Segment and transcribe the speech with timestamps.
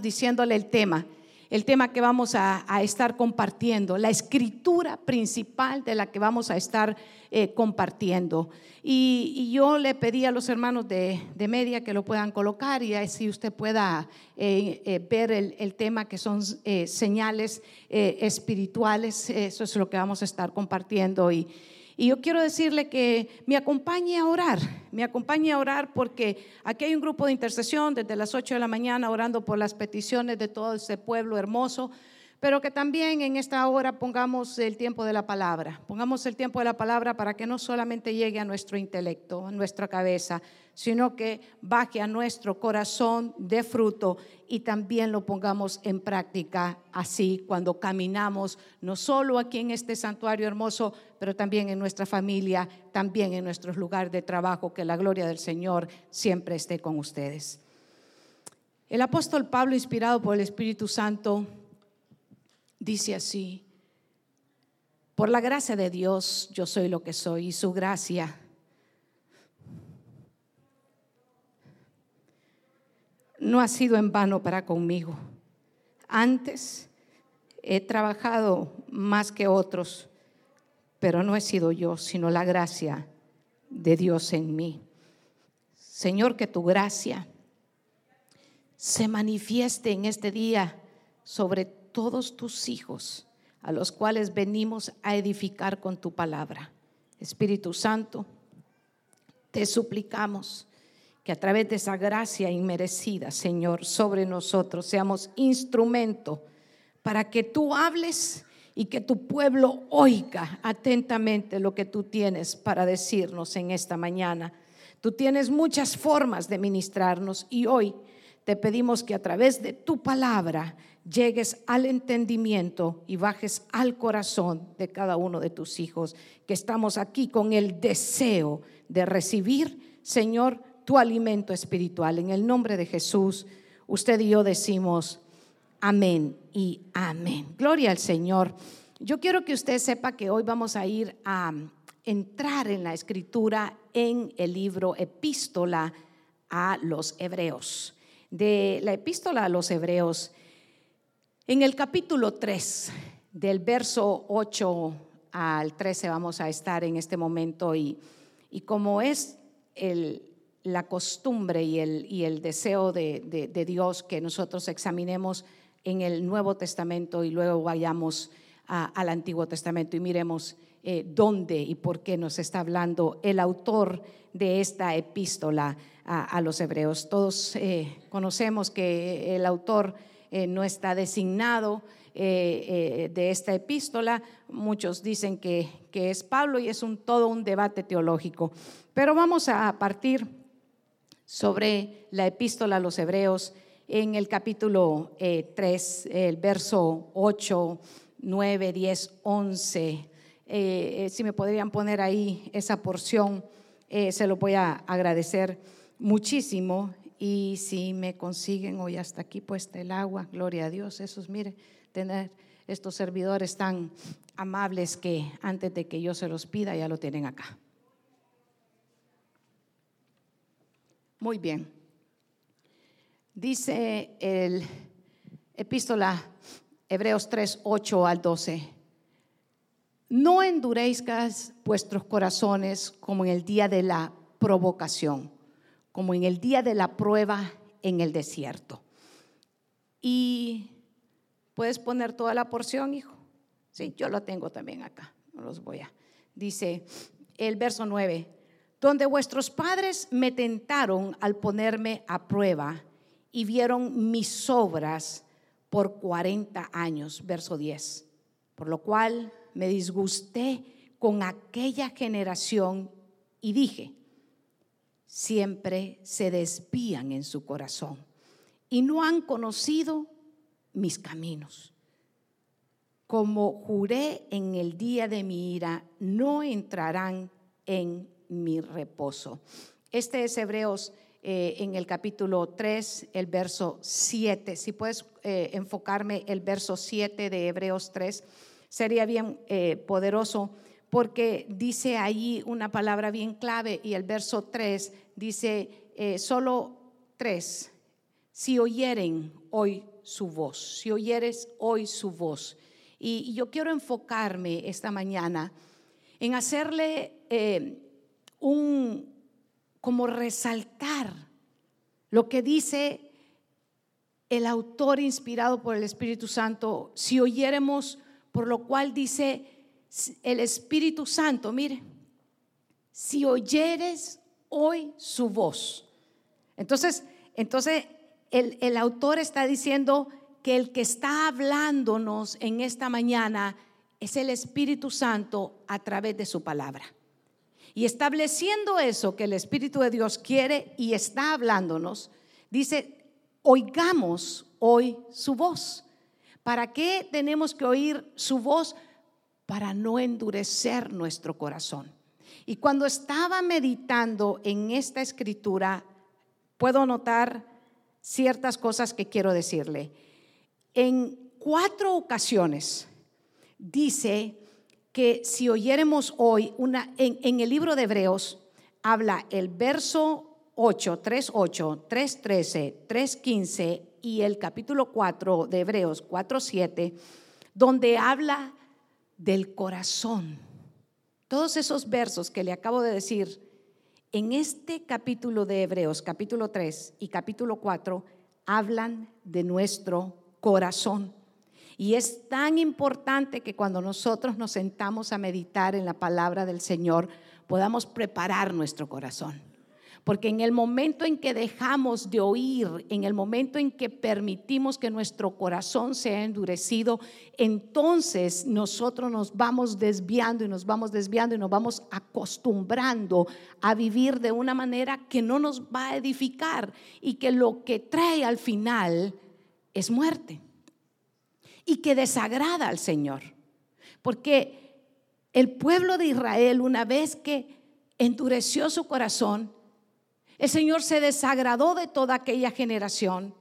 [0.00, 1.06] diciéndole el tema,
[1.50, 6.56] el tema que vamos a, estar compartiendo, la escritura principal de la que vamos a
[6.56, 6.96] estar
[7.30, 8.48] eh, compartiendo.
[8.82, 13.28] Y, yo le pedí a los hermanos de, media que lo puedan colocar y así
[13.28, 19.30] usted pueda eh, eh, ver el, tema que son señales espirituales.
[19.30, 21.30] Eso es lo que vamos a estar compartiendo.
[21.30, 21.46] Y,
[21.96, 24.58] y yo quiero decirle que me acompañe a orar,
[24.92, 28.60] me acompañe a orar porque aquí hay un grupo de intercesión desde las 8 de
[28.60, 31.90] la mañana orando por las peticiones de todo ese pueblo hermoso,
[32.46, 36.60] pero que también en esta hora pongamos el tiempo de la palabra, pongamos el tiempo
[36.60, 40.40] de la palabra para que no solamente llegue a nuestro intelecto, a nuestra cabeza,
[40.72, 47.42] sino que baje a nuestro corazón de fruto y también lo pongamos en práctica así
[47.48, 53.32] cuando caminamos, no solo aquí en este santuario hermoso, pero también en nuestra familia, también
[53.32, 57.58] en nuestros lugares de trabajo, que la gloria del Señor siempre esté con ustedes.
[58.88, 61.44] El apóstol Pablo, inspirado por el Espíritu Santo,
[62.86, 63.64] dice así,
[65.16, 68.38] por la gracia de Dios yo soy lo que soy y su gracia
[73.40, 75.18] no ha sido en vano para conmigo.
[76.06, 76.88] Antes
[77.60, 80.08] he trabajado más que otros,
[81.00, 83.08] pero no he sido yo, sino la gracia
[83.68, 84.80] de Dios en mí.
[85.74, 87.26] Señor, que tu gracia
[88.76, 90.80] se manifieste en este día
[91.24, 91.64] sobre
[91.96, 93.26] todos tus hijos,
[93.62, 96.70] a los cuales venimos a edificar con tu palabra.
[97.18, 98.26] Espíritu Santo,
[99.50, 100.68] te suplicamos
[101.24, 106.44] que a través de esa gracia inmerecida, Señor, sobre nosotros seamos instrumento
[107.02, 112.84] para que tú hables y que tu pueblo oiga atentamente lo que tú tienes para
[112.84, 114.52] decirnos en esta mañana.
[115.00, 117.94] Tú tienes muchas formas de ministrarnos y hoy
[118.46, 124.68] te pedimos que a través de tu palabra llegues al entendimiento y bajes al corazón
[124.78, 126.14] de cada uno de tus hijos,
[126.46, 132.20] que estamos aquí con el deseo de recibir, Señor, tu alimento espiritual.
[132.20, 133.46] En el nombre de Jesús,
[133.88, 135.18] usted y yo decimos
[135.80, 137.48] amén y amén.
[137.58, 138.54] Gloria al Señor.
[139.00, 141.52] Yo quiero que usted sepa que hoy vamos a ir a
[142.04, 145.92] entrar en la escritura en el libro Epístola
[146.48, 147.95] a los Hebreos.
[148.36, 150.30] De la epístola a los Hebreos,
[151.46, 152.92] en el capítulo 3,
[153.32, 154.94] del verso 8
[155.32, 157.96] al 13 vamos a estar en este momento y,
[158.50, 159.38] y como es
[159.74, 160.22] el,
[160.64, 165.46] la costumbre y el, y el deseo de, Dios que nosotros examinemos
[165.82, 168.30] en el Nuevo Testamento y luego vayamos
[168.66, 174.02] al Antiguo Testamento y miremos eh, dónde y por qué nos está hablando el autor
[174.34, 177.08] de esta epístola a, los hebreos.
[177.08, 179.94] Todos eh, conocemos que el autor
[180.30, 181.82] eh, no está designado
[182.14, 184.22] de esta epístola.
[184.48, 188.52] Muchos dicen que, que es Pablo y es un, todo un debate teológico.
[188.94, 190.26] Pero vamos a partir
[191.26, 193.52] sobre la epístola a los hebreos
[193.86, 197.78] en el capítulo 3, eh, el verso 8,
[198.20, 200.08] 9, 10, 11.
[201.10, 203.44] si me podrían poner ahí esa porción,
[203.88, 205.58] eh, se lo voy a agradecer
[205.98, 206.94] muchísimo.
[207.18, 211.54] Y si me consiguen hoy hasta aquí puesta el agua, gloria a Dios, esos, mire,
[211.92, 212.30] tener
[212.66, 213.90] estos servidores tan
[214.36, 217.56] amables que antes de que yo se los pida ya lo tienen acá.
[221.20, 221.72] Muy bien.
[223.34, 224.62] Dice el
[225.54, 226.22] epístola
[226.88, 228.68] Hebreos 3, 8 al 12.
[230.08, 235.32] No endurezcas vuestros corazones como en el día de la provocación,
[235.96, 238.82] como en el día de la prueba en el desierto.
[240.02, 240.68] Y
[241.54, 243.16] puedes poner toda la porción, hijo.
[243.70, 245.14] Sí, yo lo tengo también acá.
[245.32, 245.90] No los voy a.
[246.34, 246.84] Dice
[247.38, 248.28] el verso 9
[248.78, 252.84] donde vuestros padres me tentaron al ponerme a prueba
[253.32, 255.24] y vieron mis obras
[255.70, 258.06] por 40 años, verso 10.
[258.54, 260.62] Por lo cual me disgusté
[260.98, 262.90] con aquella generación
[263.40, 263.94] y dije,
[265.16, 267.96] siempre se desvían en su corazón
[268.68, 270.04] y no han conocido
[270.74, 271.72] mis caminos.
[273.06, 277.30] Como juré en el día de mi ira, no entrarán
[277.64, 279.40] en mi reposo.
[279.90, 280.92] Este es Hebreos
[281.22, 284.54] eh, en el capítulo 3, el verso 7.
[284.54, 288.22] Si puedes eh, enfocarme el verso 7 de Hebreos 3,
[288.68, 290.50] sería bien eh, poderoso
[290.90, 296.76] porque dice ahí una palabra bien clave y el verso 3 dice solo
[297.16, 297.72] tres,
[298.30, 302.56] si oyeren hoy su voz, si oyeres hoy su voz.
[302.98, 305.52] Y, yo quiero enfocarme esta mañana
[306.20, 307.82] en hacerle eh,
[308.38, 309.12] un,
[309.80, 311.12] como resaltar
[312.10, 313.10] lo que dice
[314.28, 317.98] el autor inspirado por el Espíritu Santo, si oyéremos,
[318.32, 319.46] por lo cual dice
[320.22, 321.82] el Espíritu Santo, mire,
[322.92, 325.88] si oyeres hoy su voz.
[326.56, 327.04] Entonces,
[327.34, 327.86] entonces
[328.30, 330.08] el, el autor está diciendo
[330.42, 333.56] que el que está hablándonos en esta mañana
[334.00, 336.84] es el Espíritu Santo a través de su palabra.
[337.74, 342.10] Y estableciendo eso que el Espíritu de Dios quiere y está hablándonos,
[342.50, 343.04] dice,
[343.42, 345.84] oigamos hoy su voz.
[346.42, 348.76] ¿Para qué tenemos que oír su voz?
[349.46, 351.92] Para no endurecer nuestro corazón.
[352.44, 355.84] Y cuando estaba meditando en esta escritura,
[356.58, 357.44] puedo notar
[358.00, 359.92] ciertas cosas que quiero decirle.
[360.74, 362.88] En cuatro ocasiones
[363.58, 364.38] dice
[364.92, 368.38] que si oyéremos hoy una, en, el libro de Hebreos,
[368.82, 375.60] habla el verso 8, 3, 8, 3, 13, 3, 15 y el capítulo 4 de
[375.60, 376.94] Hebreos 4, 7,
[377.52, 378.54] donde habla
[379.18, 380.45] del corazón.
[381.28, 383.42] Todos esos versos que le acabo de decir,
[384.12, 388.04] en este capítulo de Hebreos, capítulo 3 y capítulo 4,
[388.46, 391.12] hablan de nuestro corazón.
[391.76, 396.60] Y es tan importante que cuando nosotros nos sentamos a meditar en la palabra del
[396.60, 397.08] Señor,
[397.48, 399.42] podamos preparar nuestro corazón.
[400.06, 404.78] Porque en el momento en que dejamos de oír, en el momento en que permitimos
[404.78, 407.00] que nuestro corazón sea endurecido,
[407.36, 413.26] entonces nosotros nos vamos desviando y nos vamos desviando y nos vamos acostumbrando
[413.60, 417.80] a vivir de una manera que no nos va a edificar y que lo que
[417.80, 419.12] trae al final
[419.74, 420.40] es muerte
[421.64, 423.22] y que desagrada al Señor.
[424.02, 424.86] Porque
[425.32, 427.56] el pueblo de Israel, una vez que
[427.98, 429.55] endureció su corazón,
[430.38, 433.34] el Señor se desagradó de toda aquella generación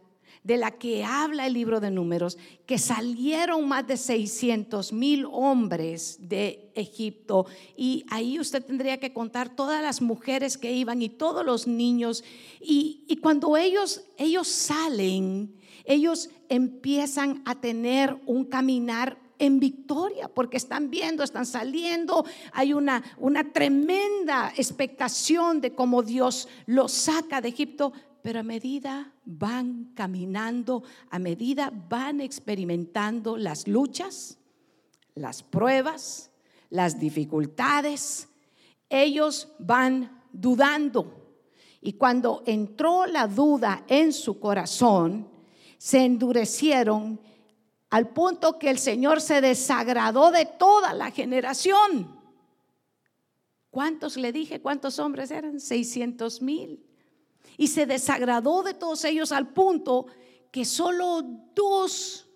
[0.45, 2.37] de la que habla el libro de números,
[2.67, 7.47] que salieron más de 600 mil hombres de Egipto.
[7.75, 12.23] Y ahí usted tendría que contar todas las mujeres que iban y todos los niños.
[12.61, 20.57] Y, y cuando ellos, ellos salen, ellos empiezan a tener un caminar en victoria, porque
[20.57, 27.49] están viendo, están saliendo, hay una, una tremenda expectación de cómo Dios los saca de
[27.49, 34.39] Egipto, pero a medida van caminando, a medida van experimentando las luchas,
[35.13, 36.31] las pruebas,
[36.69, 38.27] las dificultades,
[38.89, 41.25] ellos van dudando.
[41.81, 45.27] Y cuando entró la duda en su corazón,
[45.77, 47.19] se endurecieron
[47.89, 52.19] al punto que el Señor se desagradó de toda la generación.
[53.69, 54.61] ¿Cuántos le dije?
[54.61, 55.59] ¿Cuántos hombres eran?
[55.59, 56.85] 600 mil.
[57.57, 60.07] Y se desagradó de todos ellos al punto
[60.51, 61.21] que solo
[61.53, 62.27] dos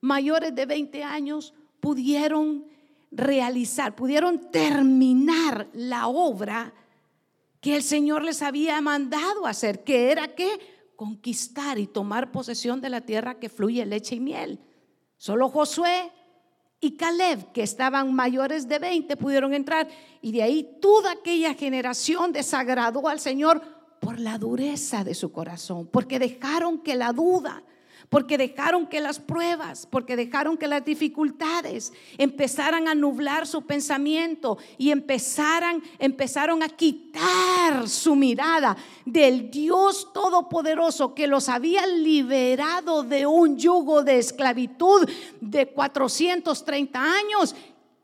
[0.00, 2.66] mayores de 20 años pudieron
[3.10, 6.74] realizar, pudieron terminar la obra
[7.60, 10.48] que el Señor les había mandado hacer, que era que
[10.96, 14.60] conquistar y tomar posesión de la tierra que fluye leche y miel.
[15.16, 16.12] Solo Josué
[16.80, 19.88] y Caleb, que estaban mayores de 20, pudieron entrar.
[20.20, 23.62] Y de ahí toda aquella generación desagradó al Señor
[24.00, 27.62] por la dureza de su corazón, porque dejaron que la duda,
[28.08, 34.58] porque dejaron que las pruebas, porque dejaron que las dificultades empezaran a nublar su pensamiento
[34.78, 43.26] y empezaran, empezaron a quitar su mirada del Dios Todopoderoso que los había liberado de
[43.26, 45.08] un yugo de esclavitud
[45.40, 47.54] de 430 años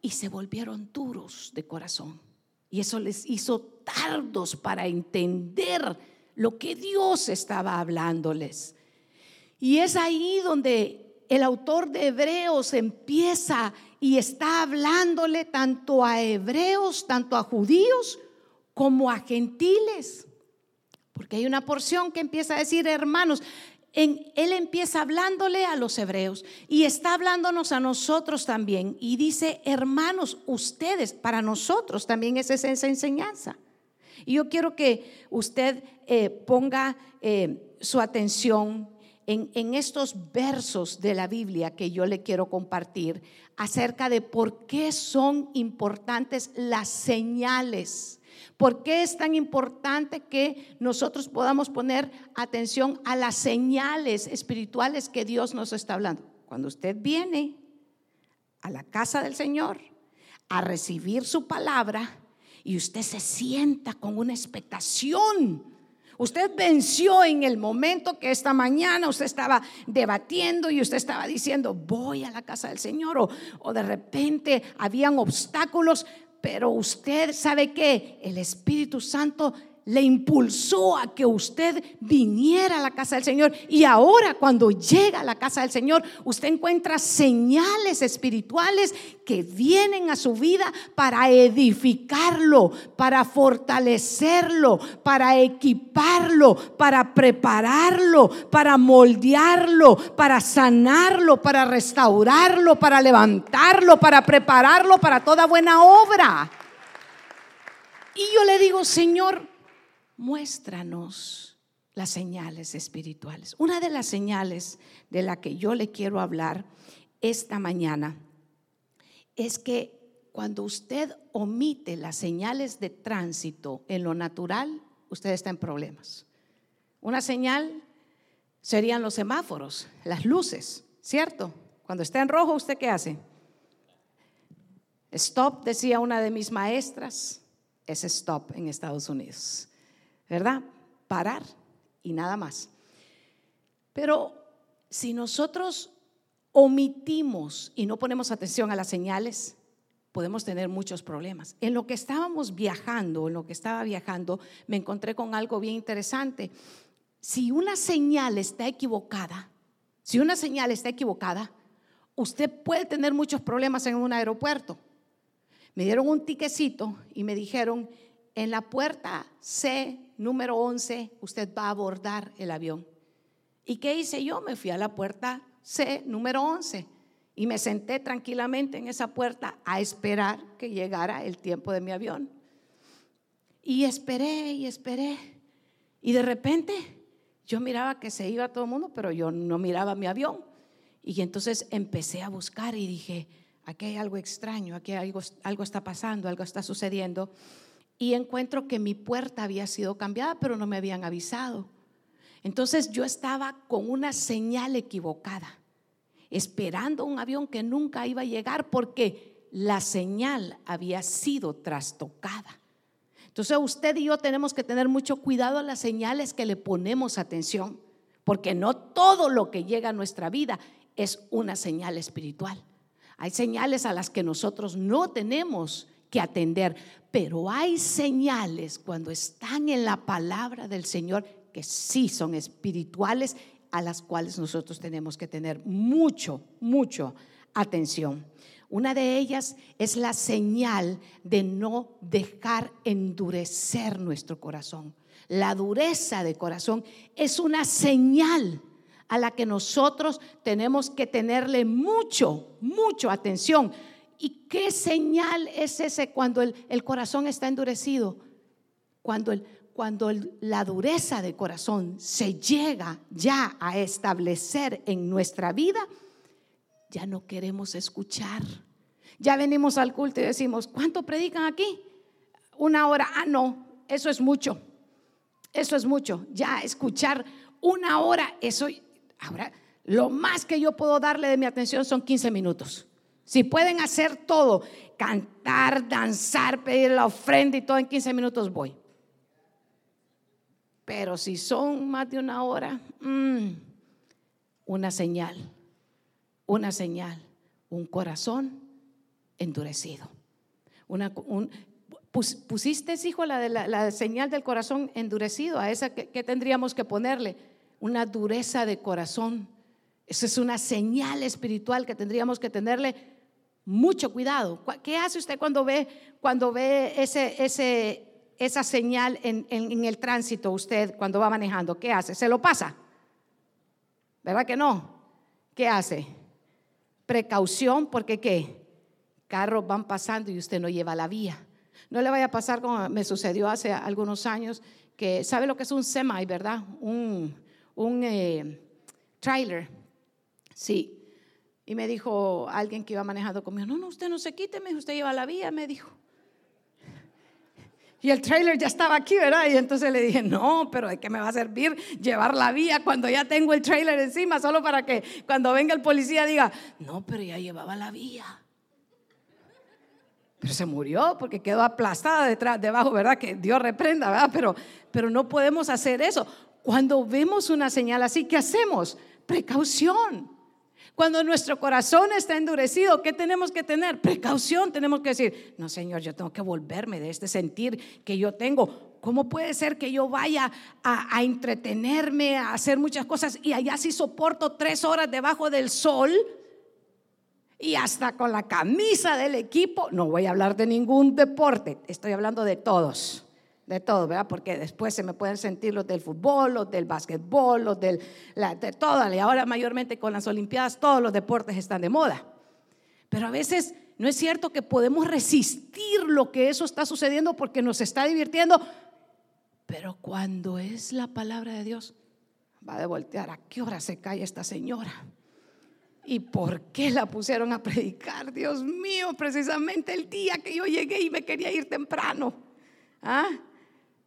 [0.00, 2.20] y se volvieron duros de corazón.
[2.68, 5.96] Y eso les hizo tardos para entender
[6.34, 8.74] lo que Dios estaba hablándoles.
[9.62, 17.06] Y es ahí donde el autor de Hebreos empieza y está hablándole tanto a hebreos,
[17.06, 18.18] tanto a judíos,
[18.74, 20.26] como a gentiles.
[21.12, 23.40] Porque hay una porción que empieza a decir, hermanos,
[23.92, 28.96] en, él empieza hablándole a los hebreos y está hablándonos a nosotros también.
[28.98, 33.56] Y dice, hermanos, ustedes, para nosotros también es esa, enseñanza.
[34.26, 38.90] Y yo quiero que usted eh, ponga eh, su atención
[39.26, 43.22] en, estos versos de la Biblia que yo le quiero compartir
[43.56, 48.18] acerca de por qué son importantes las señales,
[48.56, 55.24] ¿Por qué es tan importante que nosotros podamos poner atención a las señales espirituales que
[55.24, 56.22] Dios nos está hablando?
[56.46, 57.56] Cuando usted viene
[58.60, 59.80] a la casa del Señor
[60.48, 62.20] a recibir su palabra
[62.62, 65.71] y usted se sienta con una expectación.
[66.22, 71.74] Usted venció en el momento que esta mañana usted estaba debatiendo y usted estaba diciendo,
[71.74, 76.06] voy a la casa del Señor, o, o de repente habían obstáculos,
[76.40, 79.52] pero usted sabe que el Espíritu Santo
[79.84, 83.52] le impulsó a que usted viniera a la casa del Señor.
[83.68, 88.94] Y ahora cuando llega a la casa del Señor, usted encuentra señales espirituales
[89.26, 99.96] que vienen a su vida para edificarlo, para fortalecerlo, para equiparlo, para prepararlo, para moldearlo,
[99.96, 106.50] para sanarlo, para restaurarlo, para levantarlo, para prepararlo para toda buena obra.
[108.14, 109.51] Y yo le digo, Señor,
[110.22, 111.58] muéstranos
[111.94, 113.56] las señales espirituales.
[113.58, 114.78] Una de las señales
[115.10, 116.64] de la que yo le quiero hablar
[117.20, 118.16] esta mañana
[119.34, 119.98] es que
[120.30, 126.24] cuando usted omite las señales de tránsito en lo natural, usted está en problemas.
[127.00, 127.82] Una señal
[128.60, 131.52] serían los semáforos, las luces, ¿cierto?
[131.84, 133.18] Cuando está en rojo, ¿usted qué hace?
[135.10, 137.42] Stop, decía una de mis maestras,
[137.86, 139.68] es stop en Estados Unidos.
[140.32, 140.62] ¿Verdad?
[141.08, 141.42] Parar
[142.02, 142.70] y nada más.
[143.92, 144.32] Pero
[144.88, 145.90] si nosotros
[146.52, 149.56] omitimos y no ponemos atención a las señales,
[150.10, 151.54] podemos tener muchos problemas.
[151.60, 155.74] En lo que estábamos viajando, en lo que estaba viajando, me encontré con algo bien
[155.74, 156.50] interesante.
[157.20, 159.50] Si una señal está equivocada,
[160.02, 161.52] si una señal está equivocada,
[162.14, 164.78] usted puede tener muchos problemas en un aeropuerto.
[165.74, 167.90] Me dieron un tiquecito y me dijeron,
[168.34, 172.86] en la puerta C número 11, usted va a abordar el avión.
[173.64, 174.40] ¿Y qué hice yo?
[174.40, 176.86] Me fui a la puerta C número 11
[177.34, 181.92] y me senté tranquilamente en esa puerta a esperar que llegara el tiempo de mi
[181.92, 182.30] avión.
[183.62, 185.18] Y esperé y esperé.
[186.00, 186.74] Y de repente
[187.46, 190.44] yo miraba que se iba todo el mundo, pero yo no miraba mi avión.
[191.02, 193.28] Y entonces empecé a buscar y dije,
[193.64, 197.30] aquí hay algo extraño, aquí algo, algo está pasando, algo está sucediendo
[198.02, 201.68] y encuentro que mi puerta había sido cambiada, pero no me habían avisado.
[202.42, 205.60] Entonces yo estaba con una señal equivocada,
[206.28, 212.58] esperando un avión que nunca iba a llegar porque la señal había sido trastocada.
[213.28, 217.18] Entonces usted y yo tenemos que tener mucho cuidado a las señales que le ponemos
[217.18, 217.78] atención,
[218.24, 220.58] porque no todo lo que llega a nuestra vida
[220.96, 222.64] es una señal espiritual.
[223.16, 226.76] Hay señales a las que nosotros no tenemos que atender.
[227.10, 233.36] Pero hay señales cuando están en la palabra del Señor que sí son espirituales,
[233.72, 237.14] a las cuales nosotros tenemos que tener mucho, mucho
[237.54, 238.24] atención.
[238.68, 244.94] Una de ellas es la señal de no dejar endurecer nuestro corazón.
[245.28, 246.84] La dureza de corazón
[247.16, 248.60] es una señal
[249.08, 253.72] a la que nosotros tenemos que tenerle mucho, mucho atención
[254.24, 258.18] ¿Y qué señal es ese cuando el, corazón está endurecido?
[259.02, 265.80] Cuando, el, cuando la dureza de corazón se llega ya a establecer en nuestra vida,
[266.88, 268.44] ya no queremos escuchar.
[269.18, 271.82] Ya venimos al culto y decimos, ¿cuánto predican aquí?
[272.58, 273.08] Una hora.
[273.16, 274.62] Ah, no, eso es mucho.
[275.52, 276.26] Eso es mucho.
[276.30, 277.24] Ya escuchar
[277.60, 278.68] una hora, eso.
[279.18, 279.50] Ahora,
[279.82, 282.86] lo más que yo puedo darle de mi atención son 15 minutos.
[283.32, 284.62] Si pueden hacer todo,
[284.98, 288.76] cantar, danzar, pedir la ofrenda y todo en 15 minutos, voy.
[290.84, 293.52] Pero si son más de una hora, mm,
[294.66, 295.50] una señal,
[296.44, 297.22] una señal,
[297.70, 298.60] un corazón
[299.38, 300.10] endurecido.
[300.86, 301.10] Una,
[302.10, 307.36] pusiste, hijo, la, señal del corazón endurecido, a esa que tendríamos que ponerle,
[307.80, 309.48] una dureza de corazón.
[310.06, 313.11] Esa es una señal espiritual que tendríamos que tenerle
[313.64, 314.64] mucho cuidado.
[314.82, 315.88] ¿Qué hace usted cuando ve,
[316.20, 318.06] cuando ve ese,
[318.38, 321.78] esa señal en, en, el tránsito, usted cuando va manejando?
[321.78, 322.14] ¿Qué hace?
[322.14, 322.74] ¿Se lo pasa?
[324.22, 325.02] ¿Verdad que no?
[325.54, 326.06] ¿Qué hace?
[327.06, 328.62] Precaución porque qué?
[329.26, 331.46] Carros van pasando y usted no lleva la vía.
[331.90, 334.62] No le vaya a pasar como me sucedió hace algunos años,
[334.96, 336.62] que sabe lo que es un semi, ¿verdad?
[336.80, 337.34] Un,
[337.74, 338.60] un eh,
[339.20, 339.68] trailer.
[340.54, 340.91] Sí,
[341.72, 344.74] y me dijo alguien que iba manejando conmigo, no, no, usted no se quite, me
[344.74, 345.90] usted lleva la vía, me dijo.
[348.02, 349.46] Y el trailer ya estaba aquí, ¿verdad?
[349.48, 352.84] Y entonces le dije, no, pero ¿de qué me va a servir llevar la vía
[352.84, 354.38] cuando ya tengo el trailer encima?
[354.38, 358.24] Solo para que cuando venga el policía diga, no, pero ya llevaba la vía.
[360.40, 363.16] Pero se murió porque quedó aplastada detrás, debajo, ¿verdad?
[363.16, 364.30] Que Dios reprenda, ¿verdad?
[364.30, 364.54] Pero,
[364.90, 366.26] pero no podemos hacer eso.
[366.62, 368.98] Cuando vemos una señal así, ¿qué hacemos?
[369.24, 370.41] Precaución.
[370.94, 374.00] Cuando nuestro corazón está endurecido, ¿qué tenemos que tener?
[374.00, 374.72] Precaución.
[374.72, 378.92] Tenemos que decir, no, Señor, yo tengo que volverme de este sentir que yo tengo.
[379.00, 380.52] ¿Cómo puede ser que yo vaya
[380.84, 386.12] a, entretenerme, a hacer muchas cosas y allá sí soporto tres horas debajo del sol?
[387.58, 392.10] y hasta con la camisa del equipo, no voy a hablar de ningún deporte, estoy
[392.10, 393.24] hablando de todos
[393.72, 394.26] de todo, ¿verdad?
[394.28, 398.00] Porque después se me pueden sentir los del fútbol, los del básquetbol, los del,
[398.60, 399.12] de todo.
[399.12, 402.24] Y ahora mayormente con las Olimpiadas todos los deportes están de moda.
[403.08, 407.62] Pero a veces no es cierto que podemos resistir lo que eso está sucediendo porque
[407.62, 408.60] nos está divirtiendo.
[409.66, 411.94] Pero cuando es la palabra de Dios,
[412.68, 413.30] va a voltear.
[413.30, 414.92] ¿A qué hora se cae esta señora?
[416.04, 418.32] ¿Y por qué la pusieron a predicar?
[418.32, 422.34] Dios mío, precisamente el día que yo llegué y me quería ir temprano.
[423.02, 423.28] ¿Ah?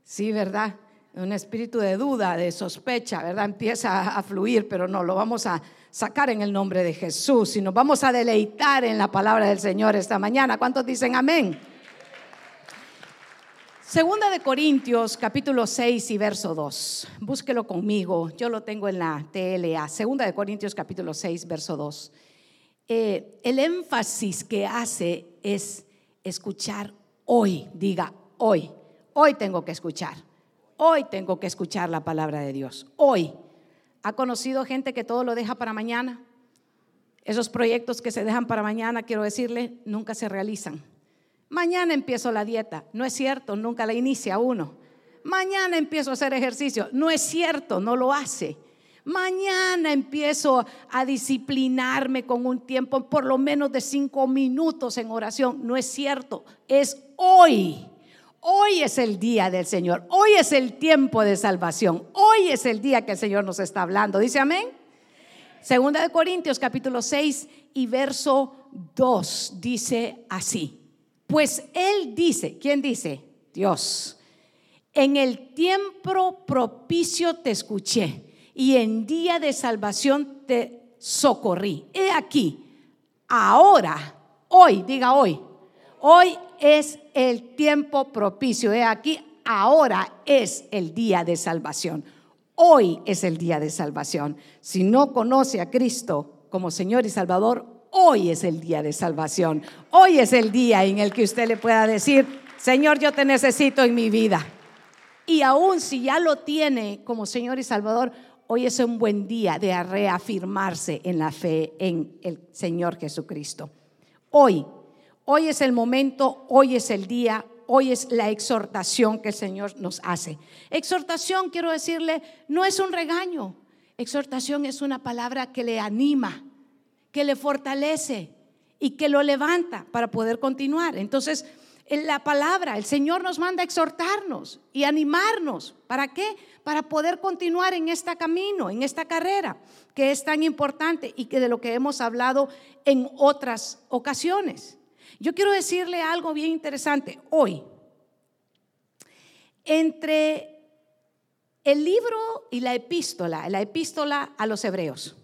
[0.06, 0.76] Sí, ¿verdad?
[1.16, 3.46] Un espíritu de duda, de sospecha, ¿verdad?
[3.46, 5.60] Empieza a fluir, pero no, lo vamos a
[5.90, 9.96] sacar en el nombre de Jesús y vamos a deleitar en la palabra del Señor
[9.96, 10.60] esta mañana.
[10.60, 11.60] ¿Cuántos dicen amén?
[13.82, 17.08] Segunda de Corintios, capítulo 6 y verso 2.
[17.22, 19.88] Búsquelo conmigo, yo lo tengo en la TLA.
[19.90, 22.12] Segunda de Corintios, capítulo 6, verso 2.
[22.90, 25.84] Eh, el énfasis que hace es
[26.24, 26.94] escuchar
[27.26, 28.70] hoy, diga hoy.
[29.18, 30.18] Hoy tengo que escuchar.
[30.76, 32.86] Hoy tengo que escuchar la palabra de Dios.
[32.98, 33.32] Hoy.
[34.04, 36.20] ¿Ha conocido gente que todo lo deja para mañana?
[37.24, 40.84] Esos proyectos que se dejan para mañana, quiero decirle, nunca se realizan.
[41.48, 42.84] Mañana empiezo la dieta.
[42.92, 44.74] No es cierto, nunca la inicia uno.
[45.24, 46.90] Mañana empiezo a hacer ejercicio.
[46.92, 48.58] No es cierto, no lo hace.
[49.06, 55.66] Mañana empiezo a disciplinarme con un tiempo por lo menos de cinco minutos en oración.
[55.66, 57.88] No es cierto, es hoy.
[58.48, 60.06] Hoy es el día del Señor.
[60.08, 62.08] Hoy es el tiempo de salvación.
[62.14, 64.20] Hoy es el día que el Señor nos está hablando.
[64.20, 64.68] Dice amén.
[65.64, 68.54] Segunda de Corintios capítulo 6 y verso
[68.96, 70.80] 2 dice así.
[71.26, 73.24] Pues Él dice, ¿quién dice?
[73.52, 74.20] Dios.
[74.94, 81.88] En el tiempo propicio te escuché y en día de salvación te socorrí.
[81.94, 82.64] He aquí,
[83.28, 85.40] ahora, hoy, diga hoy,
[86.00, 88.74] hoy es el tiempo propicio.
[88.74, 92.04] He aquí, ahora es el día de salvación.
[92.56, 94.38] Hoy es el día de salvación.
[94.62, 99.64] Si no conoce a Cristo como Señor y Salvador, hoy es el día de salvación.
[99.92, 102.26] Hoy es el día en el que usted le pueda decir,
[102.58, 104.46] Señor, yo te necesito en mi vida.
[105.26, 108.12] Y aún si ya lo tiene como Señor y Salvador,
[108.48, 113.70] hoy es un buen día de reafirmarse en la fe en el Señor Jesucristo.
[114.30, 114.66] Hoy
[115.28, 119.76] Hoy es el momento, hoy es el día, hoy es la exhortación que el Señor
[119.80, 120.38] nos hace.
[120.70, 123.56] Exhortación, quiero decirle, no es un regaño.
[123.98, 126.44] Exhortación es una palabra que le anima,
[127.12, 128.36] que le fortalece
[128.80, 130.96] y que lo levanta para poder continuar.
[130.96, 131.44] Entonces,
[131.88, 135.74] en la palabra, el Señor nos manda a exhortarnos y animarnos.
[135.88, 136.36] ¿Para qué?
[136.64, 139.58] Para poder continuar en este camino, en esta carrera
[139.96, 142.48] que es tan importante y que de lo que hemos hablado
[142.86, 144.78] en otras ocasiones.
[145.20, 147.64] Yo quiero decirle algo bien interesante hoy.
[149.64, 150.60] Entre
[151.64, 155.16] el libro y la epístola, la epístola a los hebreos,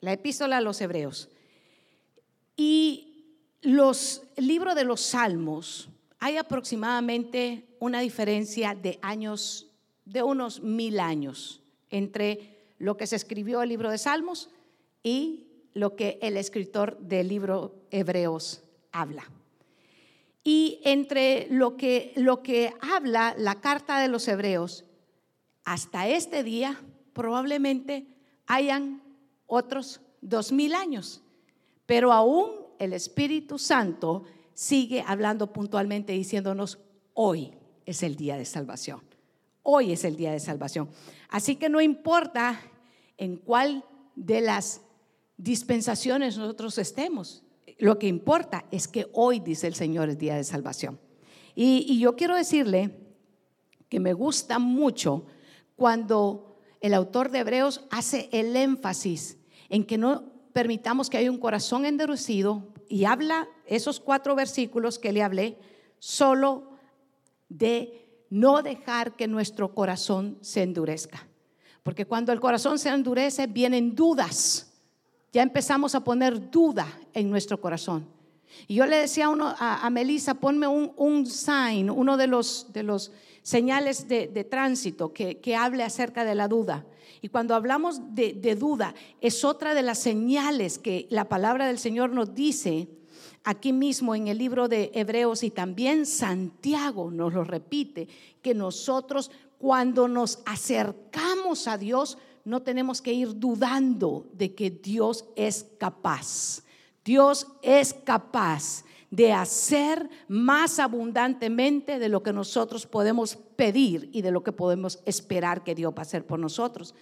[0.00, 1.28] la epístola a los hebreos
[2.56, 3.26] y
[3.62, 5.88] los libros de los salmos,
[6.18, 9.70] hay aproximadamente una diferencia de años,
[10.04, 14.50] de unos mil años, entre lo que se escribió el libro de salmos
[15.02, 19.24] y lo que el escritor del libro hebreos habla.
[20.44, 24.84] Y entre lo que, lo que habla la carta de los hebreos,
[25.64, 26.80] hasta este día
[27.12, 28.06] probablemente
[28.46, 29.02] hayan
[29.46, 31.22] otros dos mil años,
[31.86, 34.24] pero aún el Espíritu Santo
[34.54, 36.78] sigue hablando puntualmente diciéndonos,
[37.14, 37.52] hoy
[37.84, 39.02] es el día de salvación,
[39.62, 40.88] hoy es el día de salvación.
[41.28, 42.60] Así que no importa
[43.16, 43.84] en cuál
[44.16, 44.80] de las
[45.36, 47.44] dispensaciones nosotros estemos,
[47.78, 50.98] lo que importa es que hoy, dice el Señor, es día de salvación.
[51.54, 52.96] Y, yo quiero decirle
[53.88, 55.26] que me gusta mucho
[55.74, 61.38] cuando el autor de Hebreos hace el énfasis en que no permitamos que haya un
[61.38, 65.58] corazón endurecido y habla esos cuatro versículos que le hablé
[65.98, 66.70] solo
[67.48, 71.26] de no dejar que nuestro corazón se endurezca.
[71.82, 74.67] Porque cuando el corazón se endurece, vienen dudas.
[75.32, 78.06] Ya empezamos a poner duda en nuestro corazón.
[78.66, 83.12] Y yo le decía a, Melissa, ponme un, sign, uno de los, de los
[83.42, 86.86] señales de, tránsito que, hable acerca de la duda.
[87.20, 91.78] Y cuando hablamos de, de, duda, es otra de las señales que la palabra del
[91.78, 92.88] Señor nos dice
[93.44, 98.08] aquí mismo en el libro de Hebreos y también Santiago nos lo repite,
[98.42, 105.26] que nosotros cuando nos acercamos a Dios no tenemos que ir dudando de que Dios
[105.36, 106.62] es capaz.
[107.04, 114.30] Dios es capaz de hacer más abundantemente de lo que nosotros podemos pedir y de
[114.30, 116.94] lo que podemos esperar que Dios va a hacer por nosotros.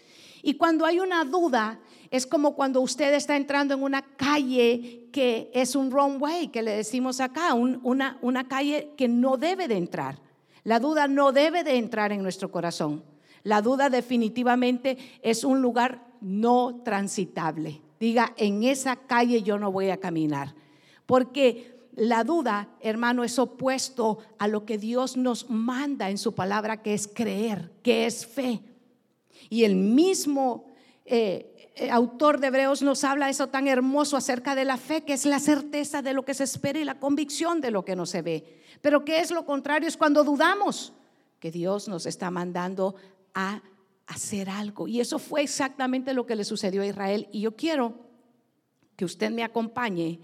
[0.43, 1.81] Y cuando hay una duda,
[2.11, 6.63] es como cuando usted está entrando en una calle que es un wrong way, que
[6.63, 10.21] le decimos acá, una, calle que no debe de entrar.
[10.63, 13.03] La duda no debe de entrar en nuestro corazón.
[13.47, 17.81] La duda definitivamente es un lugar no transitable.
[18.01, 20.57] Diga, en esa calle yo no voy a caminar.
[21.07, 26.83] Porque la duda, hermano, es opuesto a lo que Dios nos manda en su palabra,
[26.83, 28.63] que es creer, que es fe.
[29.49, 30.65] Y el mismo
[31.05, 35.13] eh, eh, autor de Hebreos nos habla eso tan hermoso acerca de la fe, que
[35.13, 38.07] es la certeza de lo que se espera y la convicción de lo que no
[38.07, 38.61] se ve.
[38.81, 39.87] Pero ¿qué es lo contrario?
[39.87, 40.93] Es cuando dudamos
[41.39, 42.97] que Dios nos está mandando
[43.37, 43.63] a
[44.07, 44.89] hacer algo.
[44.89, 47.29] Y eso fue exactamente lo que le sucedió a Israel.
[47.31, 47.95] Y yo quiero
[48.97, 50.21] que usted me acompañe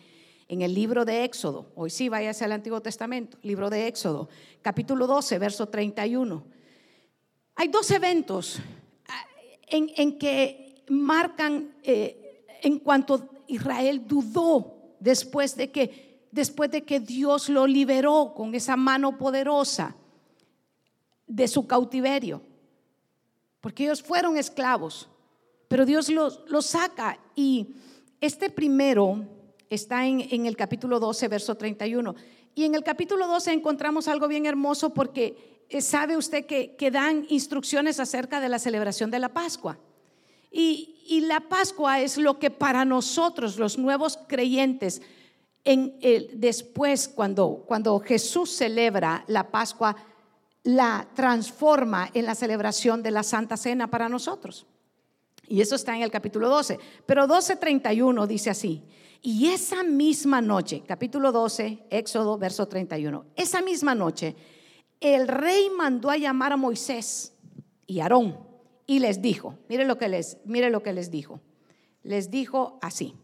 [0.48, 1.70] en el libro de Éxodo.
[1.76, 4.28] Hoy sí, váyase al Antiguo Testamento, libro de Éxodo,
[4.62, 6.44] capítulo 12, verso 31.
[7.54, 8.58] Hay dos eventos
[9.66, 17.50] en, que marcan eh, en cuanto Israel dudó después de que después de que Dios
[17.50, 19.94] lo liberó con esa mano poderosa
[21.26, 22.51] de su cautiverio.
[23.62, 25.08] Porque ellos fueron esclavos,
[25.68, 27.18] pero Dios los, los saca.
[27.34, 27.76] Y
[28.20, 29.24] este primero
[29.70, 32.14] está en, en, el capítulo 12, verso 31.
[32.54, 36.90] Y en el capítulo 12 encontramos algo bien hermoso porque eh, sabe usted que, que,
[36.90, 39.78] dan instrucciones acerca de la celebración de la Pascua.
[40.50, 45.00] Y, y la Pascua es lo que para nosotros, los nuevos creyentes,
[45.64, 49.94] en el, después cuando, cuando Jesús celebra la Pascua,
[50.64, 54.66] la transforma en la celebración de la Santa Cena para nosotros.
[55.48, 56.78] Y eso está en el capítulo 12.
[57.04, 58.82] Pero 12.31 dice así.
[59.20, 64.34] Y esa misma noche, capítulo 12, Éxodo, verso 31, esa misma noche
[65.02, 67.32] el rey mandó a llamar a Moisés
[67.86, 68.38] y Aarón
[68.86, 71.40] y les dijo, mire lo que les, mire lo que les dijo.
[72.04, 73.14] Les dijo así: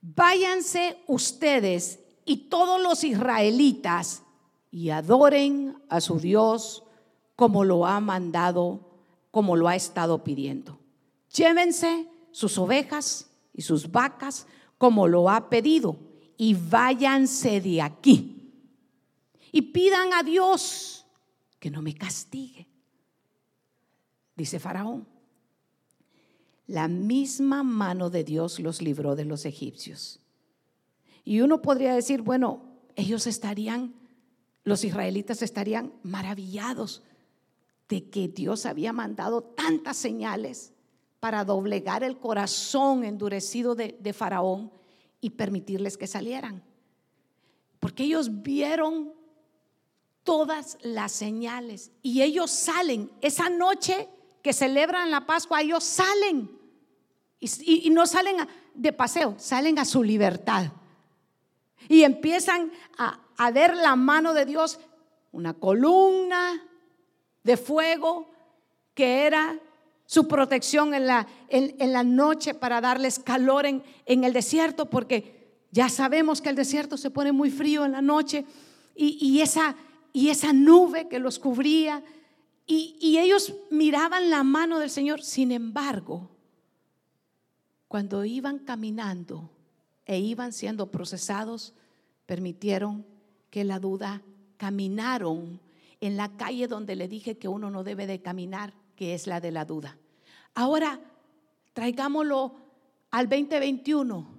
[0.00, 4.22] Váyanse ustedes y todos los israelitas
[4.70, 6.84] y adoren a su Dios
[7.36, 8.80] como lo ha mandado,
[9.30, 10.78] como lo ha estado pidiendo.
[11.34, 15.96] Llévense sus ovejas y sus vacas como lo ha pedido
[16.36, 18.38] y váyanse de aquí
[19.52, 21.06] y pidan a Dios
[21.58, 22.68] que no me castigue.
[24.36, 25.06] Dice Faraón.
[26.66, 30.20] La misma mano de Dios los libró de los egipcios.
[31.24, 32.62] Y uno podría decir, bueno,
[32.94, 33.94] ellos estarían,
[34.68, 37.02] los israelitas estarían maravillados
[37.88, 40.72] de que Dios había mandado tantas señales
[41.20, 44.70] para doblegar el corazón endurecido de, de Faraón
[45.20, 46.62] y permitirles que salieran.
[47.80, 49.12] Porque ellos vieron
[50.22, 51.90] todas las señales.
[52.02, 54.08] Y ellos salen, esa noche
[54.42, 56.50] que celebran la Pascua, ellos salen.
[57.40, 58.36] Y, no salen
[58.74, 60.72] de paseo, salen a su libertad.
[61.88, 63.20] Y empiezan a,
[63.52, 64.80] ver la mano de Dios,
[65.32, 66.62] una columna
[67.44, 68.30] de fuego
[68.94, 69.58] que era
[70.06, 75.62] su protección en la, en, la noche para darles calor en, en, el desierto, porque
[75.70, 78.44] ya sabemos que el desierto se pone muy frío en la noche
[78.94, 79.76] y, y esa,
[80.12, 82.02] y esa nube que los cubría.
[82.66, 85.22] Y, ellos miraban la mano del Señor.
[85.22, 86.28] Sin embargo,
[87.88, 89.50] cuando iban caminando
[90.04, 91.72] e iban siendo procesados,
[92.26, 93.06] permitieron
[93.50, 94.22] que la duda
[94.56, 95.60] caminaron
[96.00, 99.40] en la calle donde le dije que uno no debe de caminar, que es la
[99.40, 99.96] de la duda.
[100.54, 101.00] Ahora,
[101.72, 102.54] traigámoslo
[103.10, 104.38] al 2021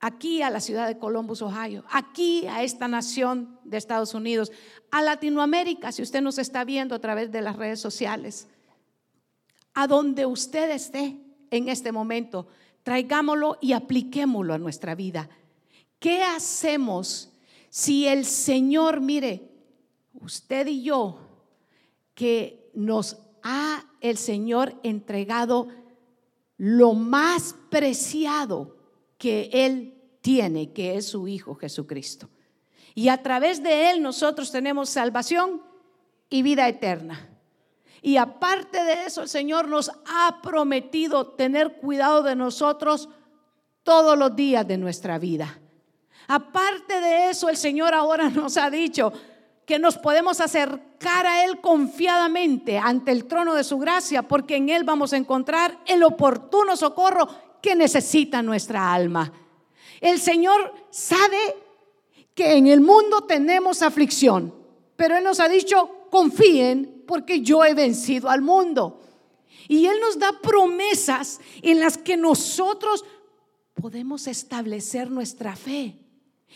[0.00, 4.52] aquí a la ciudad de Columbus, Ohio, aquí a esta nación de Estados Unidos,
[4.90, 8.48] a Latinoamérica, si usted nos está viendo a través de las redes sociales,
[9.74, 12.46] a donde usted esté en este momento,
[12.82, 15.28] traigámoslo y apliquémoslo a nuestra vida.
[15.98, 17.30] ¿Qué hacemos
[17.76, 19.50] si el Señor, mire,
[20.14, 21.18] usted y yo,
[22.14, 25.68] que nos ha el Señor entregado
[26.56, 28.78] lo más preciado
[29.18, 32.30] que Él tiene, que es su Hijo Jesucristo.
[32.94, 35.60] Y a través de Él nosotros tenemos salvación
[36.30, 37.28] y vida eterna.
[38.00, 43.10] Y aparte de eso, el Señor nos ha prometido tener cuidado de nosotros
[43.82, 45.60] todos los días de nuestra vida.
[46.28, 49.12] Aparte de eso, el Señor ahora nos ha dicho
[49.64, 54.68] que nos podemos acercar a Él confiadamente ante el trono de su gracia, porque en
[54.68, 57.28] Él vamos a encontrar el oportuno socorro
[57.60, 59.32] que necesita nuestra alma.
[60.00, 61.56] El Señor sabe
[62.32, 64.54] que en el mundo tenemos aflicción,
[64.94, 69.00] pero Él nos ha dicho, confíen porque yo he vencido al mundo.
[69.68, 73.04] Y Él nos da promesas en las que nosotros
[73.74, 76.05] podemos establecer nuestra fe.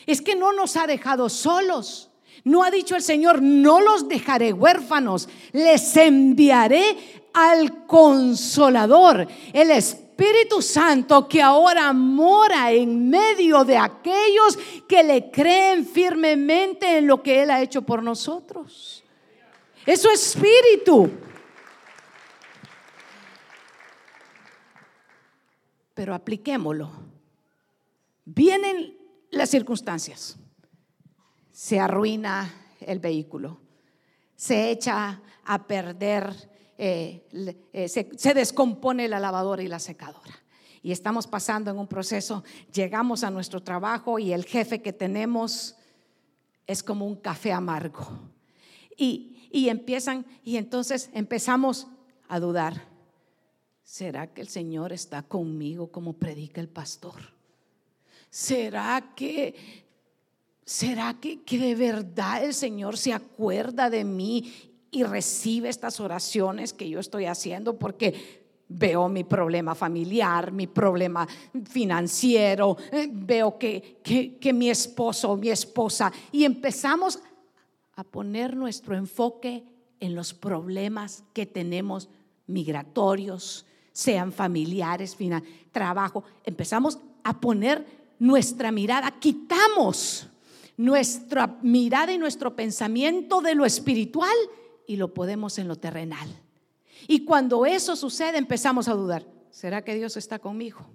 [0.07, 2.11] Es que no nos ha dejado solos.
[2.45, 6.97] No ha dicho el Señor, no los dejaré huérfanos, les enviaré
[7.35, 14.59] al consolador, el Espíritu Santo que ahora mora en medio de aquellos
[14.89, 19.05] que le creen firmemente en lo que Él ha hecho por nosotros.
[19.87, 21.11] Es su espíritu.
[25.95, 26.91] Pero apliquémoslo.
[28.25, 29.00] Vienen
[29.31, 30.37] las circunstancias.
[31.53, 33.61] Se arruina el vehículo,
[34.35, 36.35] se echa a perder,
[36.79, 37.29] eh,
[37.73, 40.35] eh, se, descompone la lavadora y la secadora.
[40.83, 45.77] Y estamos pasando en un proceso, llegamos a nuestro trabajo y el jefe que tenemos
[46.67, 48.07] es como un café amargo.
[48.97, 51.87] Y, y empiezan, y entonces empezamos
[52.29, 52.89] a dudar.
[53.83, 57.40] ¿Será que el Señor está conmigo como predica el pastor?
[58.31, 59.55] ¿Será que,
[60.65, 64.53] será que, que de verdad el Señor se acuerda de mí
[64.93, 67.77] y recibe estas oraciones que yo estoy haciendo?
[67.77, 71.27] Porque veo mi problema familiar, mi problema
[71.69, 77.19] financiero, eh, veo que, que, que, mi esposo o mi esposa, y empezamos
[77.97, 79.65] a poner nuestro enfoque
[79.99, 82.09] en los problemas que tenemos
[82.47, 86.23] migratorios, sean familiares, final, trabajo.
[86.45, 90.29] Empezamos a poner nuestra mirada, quitamos
[90.77, 94.37] nuestra mirada y nuestro pensamiento de lo espiritual
[94.87, 96.29] y lo podemos en lo terrenal.
[97.09, 100.87] Y cuando eso sucede empezamos a dudar, ¿será que Dios está conmigo?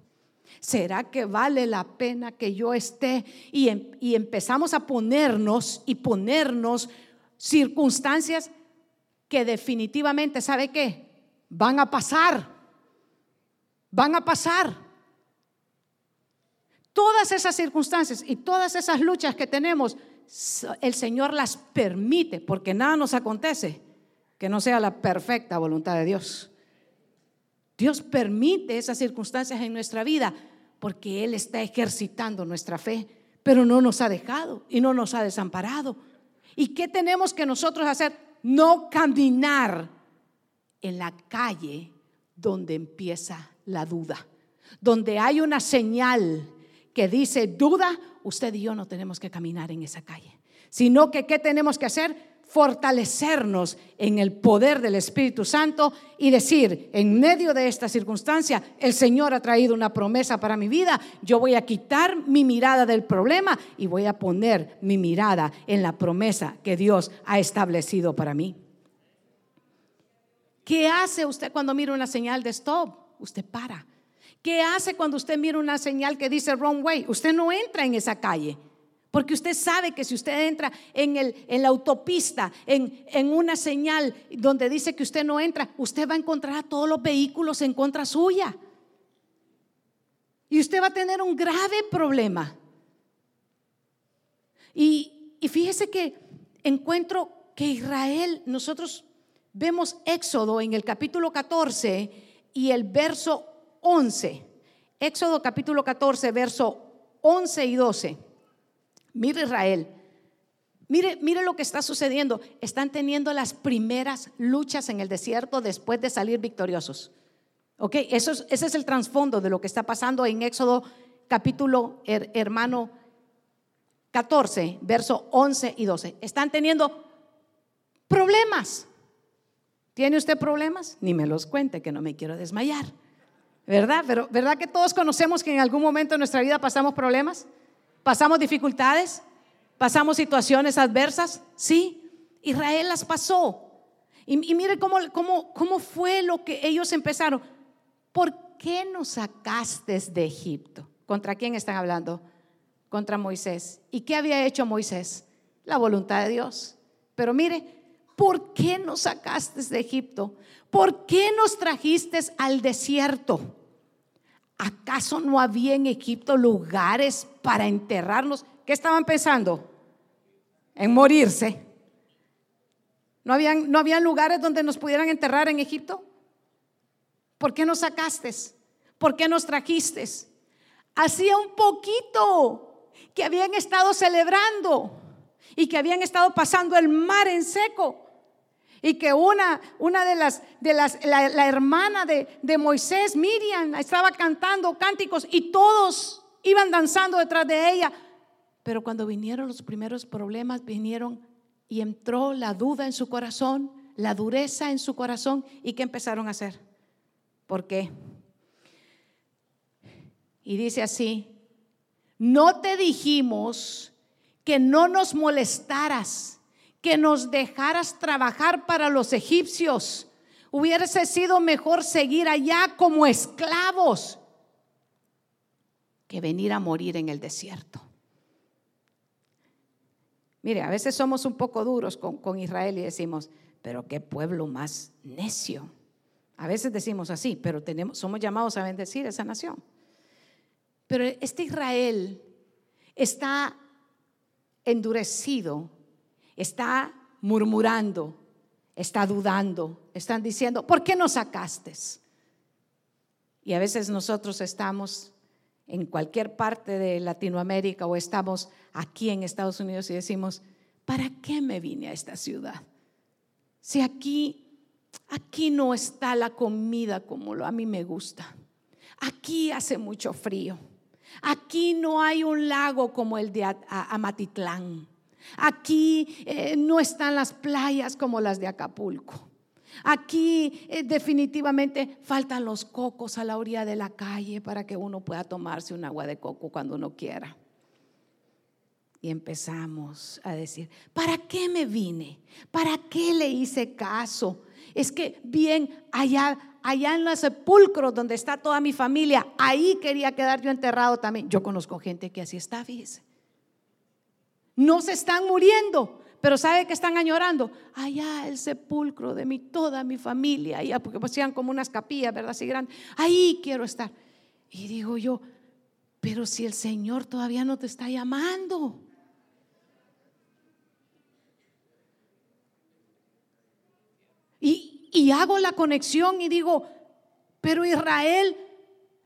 [0.60, 3.24] ¿Será que vale la pena que yo esté?
[3.52, 6.88] Y, em, empezamos a ponernos y ponernos
[7.36, 8.50] circunstancias
[9.28, 11.10] que definitivamente, ¿sabe qué?
[11.48, 12.48] Van a pasar.
[13.90, 14.85] Van a pasar.
[16.96, 19.98] Todas esas circunstancias y todas esas luchas que tenemos,
[20.80, 23.82] el Señor las permite, porque nada nos acontece
[24.38, 26.50] que no sea la perfecta voluntad de Dios.
[27.76, 30.32] Dios permite esas circunstancias en nuestra vida
[30.78, 33.06] porque Él está ejercitando nuestra fe,
[33.42, 35.98] pero no nos ha dejado y no nos ha desamparado.
[36.54, 38.16] ¿Y qué tenemos que nosotros hacer?
[38.42, 39.90] No caminar
[40.80, 41.92] en la calle
[42.34, 44.26] donde empieza la duda,
[44.80, 46.54] donde hay una señal
[46.96, 51.26] que dice duda, usted y yo no tenemos que caminar en esa calle, sino que
[51.26, 52.38] ¿qué tenemos que hacer?
[52.48, 58.94] Fortalecernos en el poder del Espíritu Santo y decir, en medio de esta circunstancia, el
[58.94, 63.04] Señor ha traído una promesa para mi vida, yo voy a quitar mi mirada del
[63.04, 68.32] problema y voy a poner mi mirada en la promesa que Dios ha establecido para
[68.32, 68.56] mí.
[70.64, 72.94] ¿Qué hace usted cuando mira una señal de stop?
[73.18, 73.84] Usted para
[74.46, 77.04] ¿Qué hace cuando usted mira una señal que dice wrong way?
[77.08, 78.56] Usted no entra en esa calle.
[79.10, 83.56] Porque usted sabe que si usted entra en, el, en la autopista, en, en, una
[83.56, 87.60] señal donde dice que usted no entra, usted va a encontrar a todos los vehículos
[87.60, 88.56] en contra suya.
[90.48, 92.56] Y usted va a tener un grave problema.
[94.74, 96.14] Y, y fíjese que
[96.62, 99.04] encuentro que Israel, nosotros
[99.52, 102.12] vemos Éxodo en el capítulo 14
[102.54, 103.55] y el verso
[103.86, 104.44] 11.
[104.98, 106.82] Éxodo capítulo 14, verso
[107.20, 108.18] 11 y 12.
[109.14, 109.86] Mire Israel.
[110.88, 112.40] Mire, mire lo que está sucediendo.
[112.60, 117.12] Están teniendo las primeras luchas en el desierto después de salir victoriosos.
[117.78, 117.94] ¿Ok?
[118.10, 120.82] Eso ese es el trasfondo de lo que está pasando en Éxodo
[121.28, 122.90] capítulo hermano
[124.10, 126.16] 14, verso 11 y 12.
[126.20, 127.04] Están teniendo
[128.08, 128.88] problemas.
[129.94, 130.98] ¿Tiene usted problemas?
[131.00, 132.86] Ni me los cuente, que no me quiero desmayar.
[133.66, 134.04] ¿Verdad?
[134.06, 137.46] Pero ¿verdad que todos conocemos que en algún momento de nuestra vida pasamos problemas?
[138.02, 139.22] ¿Pasamos dificultades?
[139.76, 141.42] ¿Pasamos situaciones adversas?
[141.56, 142.02] Sí.
[142.42, 143.62] Israel las pasó.
[144.24, 147.42] Y, mire cómo, cómo, cómo fue lo que ellos empezaron.
[148.12, 150.88] ¿Por qué nos sacaste de Egipto?
[151.06, 152.22] ¿Contra quién están hablando?
[152.88, 153.80] Contra Moisés.
[153.90, 155.24] ¿Y qué había hecho Moisés?
[155.64, 156.76] La voluntad de Dios.
[157.14, 157.64] Pero mire,
[158.16, 160.36] ¿por qué nos sacaste de Egipto?
[160.70, 163.40] ¿Por qué nos trajiste al desierto?
[164.58, 168.44] ¿Acaso no había en Egipto lugares para enterrarnos?
[168.64, 169.70] ¿Qué estaban pensando?
[170.74, 171.62] En morirse.
[173.24, 176.02] ¿No habían, no habían lugares donde nos pudieran enterrar en Egipto?
[177.38, 178.30] ¿Por qué nos sacaste?
[178.98, 180.04] ¿Por qué nos trajiste?
[180.94, 184.92] Hacía un poquito que habían estado celebrando
[185.54, 188.05] y que habían estado pasando el mar en seco.
[188.82, 194.10] Y que una, una de las, de las la, hermana de, de Moisés, Miriam, estaba
[194.10, 197.92] cantando cánticos y todos iban danzando detrás de ella.
[198.62, 201.20] Pero cuando vinieron los primeros problemas, vinieron
[201.68, 205.44] y entró la duda en su corazón, la dureza en su corazón.
[205.62, 206.60] ¿Y qué empezaron a hacer?
[207.46, 207.90] ¿Por qué?
[210.42, 211.28] Y dice así,
[212.18, 213.92] no te dijimos
[214.44, 216.40] que no nos molestaras,
[216.80, 220.08] que nos dejaras trabajar para los egipcios.
[220.50, 224.18] Hubiese sido mejor seguir allá como esclavos
[226.06, 227.80] que venir a morir en el desierto.
[230.42, 233.30] Mire, a veces somos un poco duros con, Israel y decimos,
[233.62, 235.68] pero qué pueblo más necio.
[236.36, 239.60] A veces decimos así, pero tenemos, somos llamados a bendecir esa nación.
[240.86, 242.22] Pero este Israel
[242.94, 243.56] está
[244.64, 245.68] endurecido,
[246.36, 248.14] está murmurando,
[248.74, 251.72] está dudando, están diciendo, ¿por qué no sacaste?
[253.42, 255.12] Y a veces nosotros estamos
[255.66, 260.42] en cualquier parte de Latinoamérica o estamos aquí en Estados Unidos y decimos,
[260.84, 262.62] ¿para qué me vine a esta ciudad?
[263.60, 264.60] Si aquí,
[265.08, 268.36] aquí no está la comida como a mí me gusta.
[269.00, 270.58] Aquí hace mucho frío.
[271.22, 274.86] Aquí no hay un lago como el de Amatitlán.
[275.36, 279.28] Aquí eh, no están las playas como las de Acapulco.
[279.84, 285.00] Aquí eh, definitivamente faltan los cocos a la orilla de la calle para que uno
[285.00, 287.36] pueda tomarse un agua de coco cuando uno quiera.
[289.00, 292.18] Y empezamos a decir, ¿para qué me vine?
[292.50, 294.42] ¿Para qué le hice caso?
[294.74, 300.10] Es que bien allá allá en el sepulcro donde está toda mi familia, ahí quería
[300.12, 301.28] quedar yo enterrado también.
[301.28, 303.05] Yo conozco gente que así está, fíjese.
[304.56, 307.50] No se están muriendo, pero ¿sabe que están añorando?
[307.74, 312.30] Allá el sepulcro de mi, toda mi familia, allá, porque pues como unas capillas, ¿verdad?
[312.30, 312.74] Así grandes.
[312.96, 313.92] Ahí quiero estar.
[314.50, 315.20] Y digo yo,
[316.00, 318.80] pero si el Señor todavía no te está llamando.
[324.40, 326.66] Y, y hago la conexión y digo,
[327.42, 328.36] pero Israel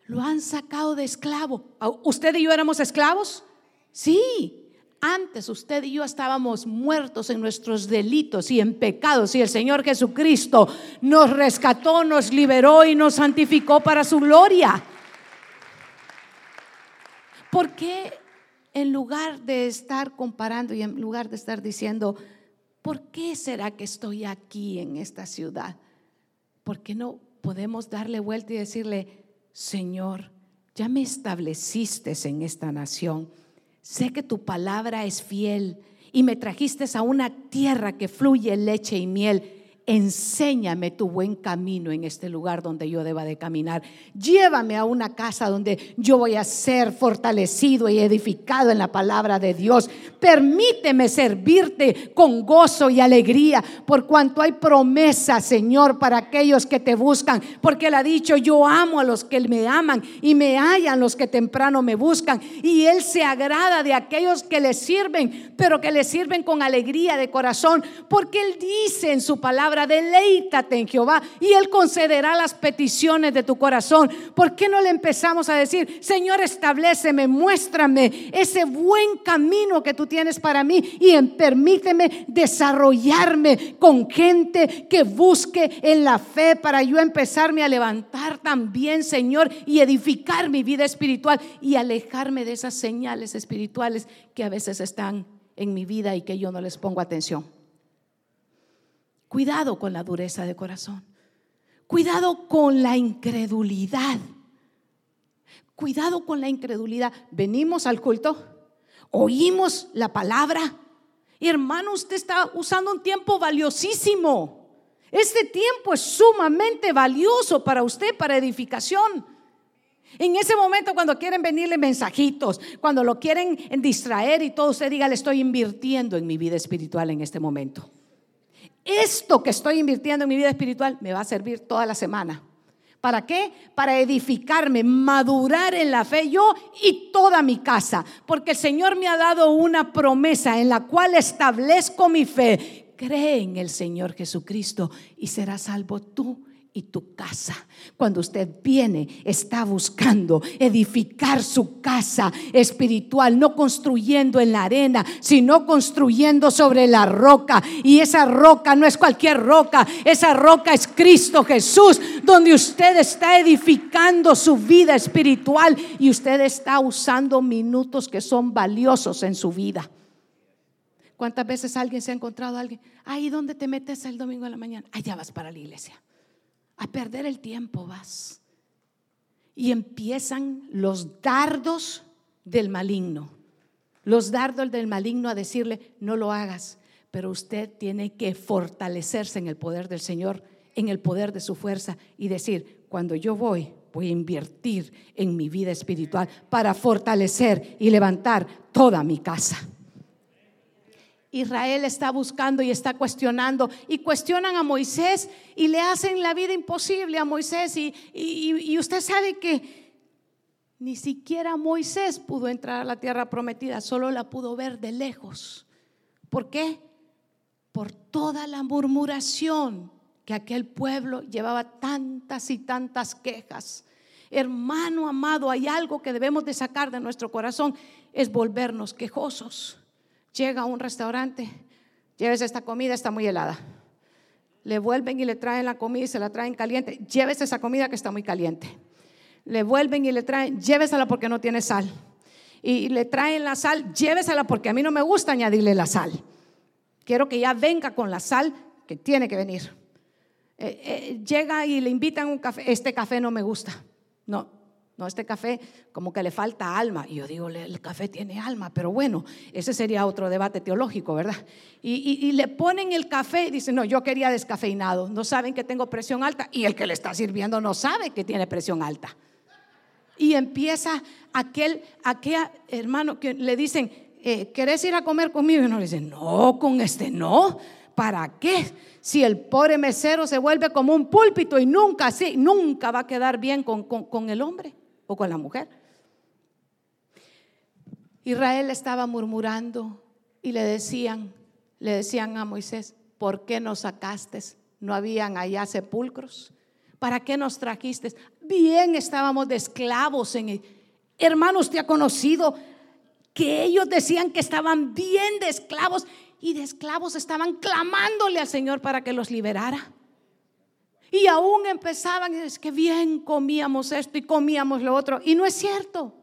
[0.07, 1.77] lo han sacado de esclavo.
[2.05, 3.45] ¿Usted y yo éramos esclavos?
[3.91, 4.70] Sí.
[5.01, 9.83] Antes usted y yo estábamos muertos en nuestros delitos y en pecados y el Señor
[9.83, 10.69] Jesucristo
[11.01, 14.83] nos rescató, nos liberó y nos santificó para su gloria.
[17.51, 18.13] ¿Por qué
[18.75, 22.17] en lugar de estar comparando y en lugar de estar diciendo,
[22.83, 25.77] ¿por qué será que estoy aquí en esta ciudad?
[26.63, 30.31] ¿Por qué no podemos darle vuelta y decirle, Señor,
[30.75, 33.31] ya me estableciste en esta nación,
[33.83, 35.79] sé que tu palabra es fiel
[36.13, 41.91] y me trajiste a una tierra que fluye leche y miel enséñame tu buen camino
[41.91, 43.83] en este lugar donde yo deba de caminar.
[44.15, 49.39] Llévame a una casa donde yo voy a ser fortalecido y edificado en la palabra
[49.39, 49.91] de Dios.
[50.21, 56.95] Permíteme servirte con gozo y alegría, por cuanto hay promesa, Señor, para aquellos que te
[56.95, 61.01] buscan, porque Él ha dicho, yo amo a los que me aman y me hallan
[61.01, 62.41] los que temprano me buscan.
[62.63, 67.17] Y Él se agrada de aquellos que le sirven, pero que le sirven con alegría
[67.17, 72.55] de corazón, porque Él dice en su palabra, deleítate en Jehová y Él concederá las
[72.55, 74.11] peticiones de tu corazón.
[74.35, 80.07] ¿Por qué no le empezamos a decir, Señor, estableceme, muéstrame ese buen camino que tú
[80.07, 86.99] tienes para mí y permíteme desarrollarme con gente que busque en la fe para yo
[86.99, 93.35] empezarme a levantar también, Señor, y edificar mi vida espiritual y alejarme de esas señales
[93.35, 95.27] espirituales que a veces están
[95.57, 97.60] en mi vida y que yo no les pongo atención.
[99.31, 101.03] Cuidado con la dureza de corazón.
[101.87, 104.19] Cuidado con la incredulidad.
[105.75, 107.15] Cuidado con la incredulidad.
[107.31, 108.45] Venimos al culto,
[109.11, 110.77] oímos la palabra
[111.41, 114.69] Hermano, usted está usando un tiempo valiosísimo.
[115.11, 119.27] Este tiempo es sumamente valioso para usted, para edificación.
[120.19, 125.09] En ese momento cuando quieren venirle mensajitos, cuando lo quieren distraer y todo, usted diga,
[125.09, 127.91] le estoy invirtiendo en mi vida espiritual en este momento.
[128.85, 132.43] Esto que estoy invirtiendo en mi vida espiritual me va a servir toda la semana.
[133.01, 133.53] ¿Para qué?
[133.75, 138.05] Para edificarme, madurar en la fe yo y toda mi casa.
[138.27, 142.95] Porque el Señor me ha dado una promesa en la cual establezco mi fe.
[142.97, 147.67] Cree en el Señor Jesucristo y serás salvo tú y tu casa.
[147.97, 155.67] Cuando usted viene, está buscando edificar su casa espiritual, no construyendo en la arena, sino
[155.67, 157.63] construyendo sobre la roca.
[157.83, 163.39] Y esa roca no es cualquier roca, esa roca es Cristo Jesús, donde usted está
[163.39, 169.91] edificando su vida espiritual y usted está usando minutos que son valiosos en su vida.
[171.17, 172.81] ¿Cuántas veces alguien se ha encontrado a alguien?
[173.05, 174.89] Ay, ¿dónde te metes el domingo de la mañana?
[174.93, 176.01] Allá vas para la iglesia
[176.81, 178.41] a perder el tiempo vas.
[179.55, 182.05] Y empiezan los dardos
[182.47, 183.31] del maligno.
[184.03, 186.79] Los dardos del maligno a decirle, no lo hagas,
[187.11, 190.43] pero usted tiene que fortalecerse en el poder del Señor,
[190.75, 195.37] en el poder de su fuerza y decir, cuando yo voy, voy a invertir en
[195.37, 199.69] mi vida espiritual para fortalecer y levantar toda mi casa.
[201.33, 206.53] Israel está buscando y está cuestionando y cuestionan a Moisés y le hacen la vida
[206.53, 209.93] imposible a Moisés y, usted sabe que
[210.79, 215.67] ni siquiera Moisés pudo entrar a la tierra prometida, solo la pudo ver de lejos.
[216.31, 216.81] ¿Por qué?
[217.71, 219.93] Por toda la murmuración
[220.25, 223.85] que aquel pueblo llevaba tantas y tantas quejas.
[224.31, 227.75] Hermano amado, hay algo que debemos de sacar de nuestro corazón,
[228.13, 229.80] es volvernos quejosos
[230.33, 231.51] llega a un restaurante,
[232.17, 233.59] llévese esta comida, está muy helada.
[234.65, 236.99] Le vuelven y le traen la comida y se la traen caliente.
[236.99, 238.69] Llévese esa comida que está muy caliente.
[239.45, 241.91] Le vuelven y le traen, llévesela porque no tiene sal.
[242.63, 246.13] Y le traen la sal, llévesela porque a mí no me gusta añadirle la sal.
[247.05, 248.53] Quiero que ya venga con la sal
[248.87, 249.73] que tiene que venir.
[250.59, 253.83] Eh, eh, llega y le invitan un café, este café no me gusta.
[254.27, 254.60] No,
[255.01, 255.59] no, este café
[255.93, 257.07] como que le falta alma.
[257.09, 261.47] Y yo digo, el café tiene alma, pero bueno, ese sería otro debate teológico, ¿verdad?
[261.83, 265.09] Y, le ponen el café y dicen, no, yo quería descafeinado.
[265.09, 268.25] No saben que tengo presión alta y el que le está sirviendo no sabe que
[268.25, 269.17] tiene presión alta.
[270.19, 271.83] Y empieza aquel,
[272.69, 273.91] hermano que le dicen,
[274.23, 275.63] eh, ¿querés ir a comer conmigo?
[275.63, 277.59] Y uno le dice, no, con este no.
[277.95, 278.67] ¿Para qué?
[279.01, 283.07] Si el pobre mesero se vuelve como un púlpito y nunca, así, nunca va a
[283.07, 284.75] quedar bien con el hombre
[285.17, 285.69] con la mujer.
[288.25, 290.03] Israel estaba murmurando
[290.43, 291.33] y le decían,
[291.79, 294.41] le decían a Moisés, ¿por qué nos sacaste?
[294.79, 296.53] ¿No habían allá sepulcros?
[296.99, 298.15] ¿Para qué nos trajiste?
[298.43, 300.63] Bien estábamos de esclavos en el...
[301.19, 302.55] Hermano, usted ha conocido
[303.33, 306.07] que ellos decían que estaban bien de esclavos
[306.41, 309.93] y de esclavos estaban clamándole al Señor para que los liberara.
[311.11, 315.21] Y aún empezaban, es que bien comíamos esto y comíamos lo otro.
[315.25, 316.15] Y no es cierto.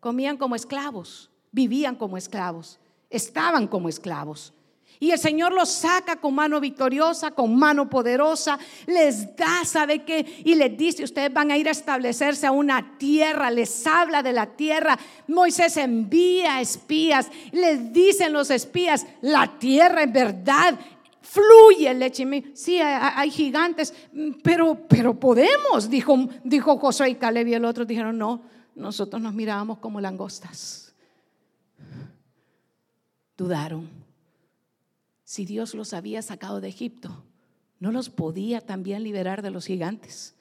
[0.00, 4.52] Comían como esclavos, vivían como esclavos, estaban como esclavos.
[4.98, 10.42] Y el Señor los saca con mano victoriosa, con mano poderosa, les da, ¿sabe qué?
[10.44, 14.32] Y les dice, ustedes van a ir a establecerse a una tierra, les habla de
[14.32, 14.96] la tierra.
[15.26, 20.78] Moisés envía espías, les dicen los espías, la tierra en verdad
[21.22, 23.94] fluye leche y Sí, hay, gigantes,
[24.42, 28.42] pero, pero podemos, dijo, dijo y Caleb y el otro dijeron, no,
[28.74, 30.94] nosotros nos mirábamos como langostas.
[33.36, 33.88] Dudaron.
[35.24, 37.24] Si Dios los había sacado de Egipto,
[37.78, 40.34] ¿no los podía también liberar de los gigantes?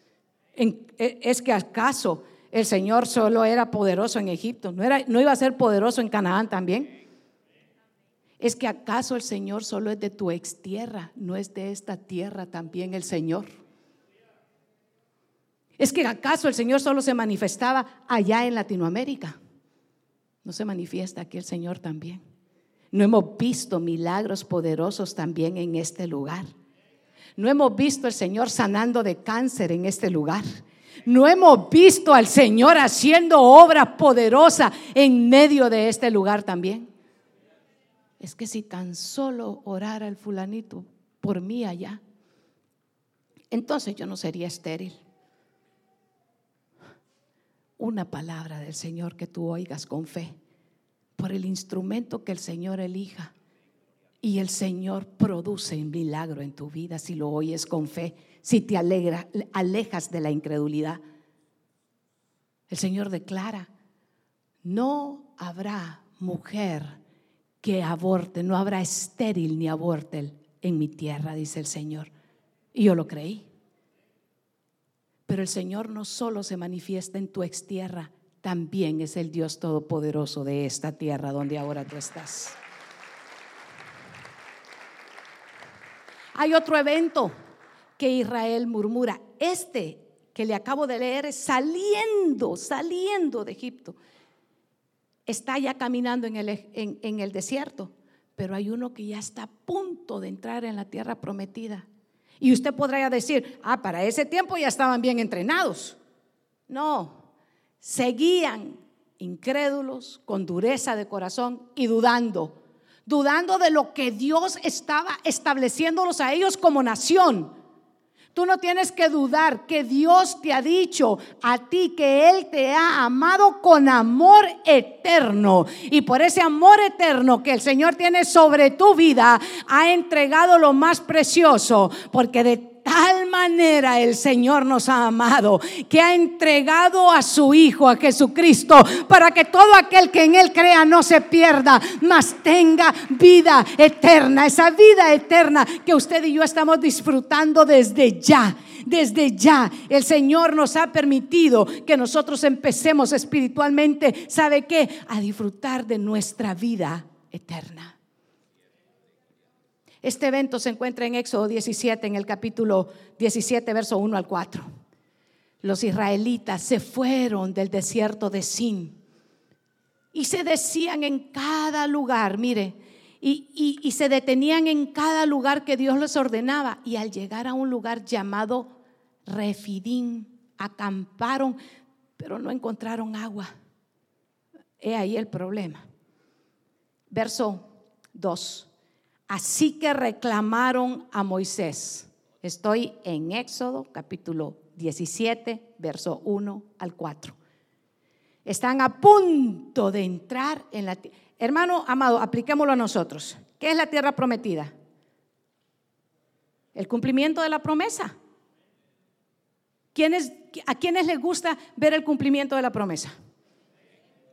[0.53, 4.71] E, ¿Es que acaso el Señor solo era poderoso en Egipto?
[4.71, 7.00] ¿No, era, ¿No iba a ser poderoso en Canaán también?
[8.41, 11.95] ¿Es que acaso el Señor solo es de tu ex tierra, no es de esta
[11.95, 13.45] tierra también el Señor?
[15.77, 19.39] ¿Es que acaso el Señor solo se manifestaba allá en Latinoamérica?
[20.43, 22.19] ¿No se manifiesta aquí el Señor también?
[22.89, 26.45] ¿No hemos visto milagros poderosos también en este lugar?
[27.37, 30.43] ¿No hemos visto al Señor sanando de cáncer en este lugar?
[31.05, 36.90] ¿No hemos visto al Señor haciendo obra poderosa en medio de este lugar también?
[38.21, 40.85] Es que si tan solo orara el fulanito
[41.21, 41.99] por mí allá,
[43.49, 44.93] entonces yo no sería estéril.
[47.79, 50.35] Una palabra del Señor que tú oigas con fe,
[51.15, 53.33] por el instrumento que el Señor elija,
[54.23, 58.61] Y el Señor produce un milagro en tu vida si lo oyes con fe, si
[58.61, 61.01] te alegra, alejas de la incredulidad.
[62.69, 63.67] El Señor declara,
[64.61, 67.00] no habrá mujer
[67.61, 72.11] que aborte, no habrá estéril ni aborte en mi tierra, dice el Señor.
[72.73, 73.45] Y yo lo creí.
[75.27, 80.43] Pero el Señor no solo se manifiesta en tu extierra, también es el Dios todopoderoso
[80.43, 82.55] de esta tierra donde ahora tú estás.
[86.33, 87.31] Hay otro evento
[87.97, 89.21] que Israel murmura.
[89.39, 89.99] Este
[90.33, 93.95] que le acabo de leer es saliendo, saliendo de Egipto.
[95.31, 97.91] Está ya caminando en el, en el desierto,
[98.35, 101.87] pero hay uno que ya está a punto de entrar en la tierra prometida.
[102.39, 105.97] Y usted podría decir, ah, para ese tiempo ya estaban bien entrenados.
[106.67, 107.23] No,
[107.79, 108.77] seguían
[109.17, 112.61] incrédulos, con dureza de corazón y dudando
[113.05, 117.53] dudando de lo que Dios estaba estableciéndolos a ellos como nación.
[118.33, 122.73] Tú no tienes que dudar que Dios te ha dicho a ti que Él te
[122.73, 125.65] ha amado con amor eterno.
[125.83, 130.71] Y por ese amor eterno que el Señor tiene sobre tu vida, ha entregado lo
[130.71, 131.91] más precioso.
[132.09, 135.59] Porque de tal manera el Señor nos ha amado
[135.89, 138.75] que ha entregado a su Hijo, a Jesucristo,
[139.07, 144.45] para que todo aquel que en Él crea no se pierda, mas tenga vida eterna.
[144.45, 148.55] Esa vida eterna que usted y yo estamos disfrutando desde ya.
[148.85, 154.89] Desde ya el Señor nos ha permitido que nosotros empecemos espiritualmente, ¿sabe qué?
[155.07, 158.00] A disfrutar de nuestra vida eterna.
[160.01, 162.89] Este evento se encuentra en Éxodo 17, en el capítulo
[163.19, 164.63] 17, verso 1 al 4.
[165.61, 169.01] Los israelitas se fueron del desierto de Sin
[170.11, 172.73] y se decían en cada lugar, mire,
[173.21, 176.79] y, se detenían en cada lugar que Dios les ordenaba.
[176.83, 178.81] Y al llegar a un lugar llamado
[179.27, 181.55] Refidín, acamparon,
[182.17, 183.47] pero no encontraron agua.
[184.79, 185.85] He ahí el problema.
[187.11, 187.69] Verso
[188.13, 188.70] 2.
[189.31, 192.09] Así que reclamaron a Moisés.
[192.41, 197.33] Estoy en Éxodo capítulo 17, verso 1 al 4.
[198.43, 201.17] Están a punto de entrar en la tierra.
[201.39, 203.37] Hermano amado, apliquémoslo a nosotros.
[203.57, 204.73] ¿Qué es la tierra prometida?
[206.73, 208.13] El cumplimiento de la promesa.
[210.65, 213.13] ¿A quiénes les gusta ver el cumplimiento de la promesa?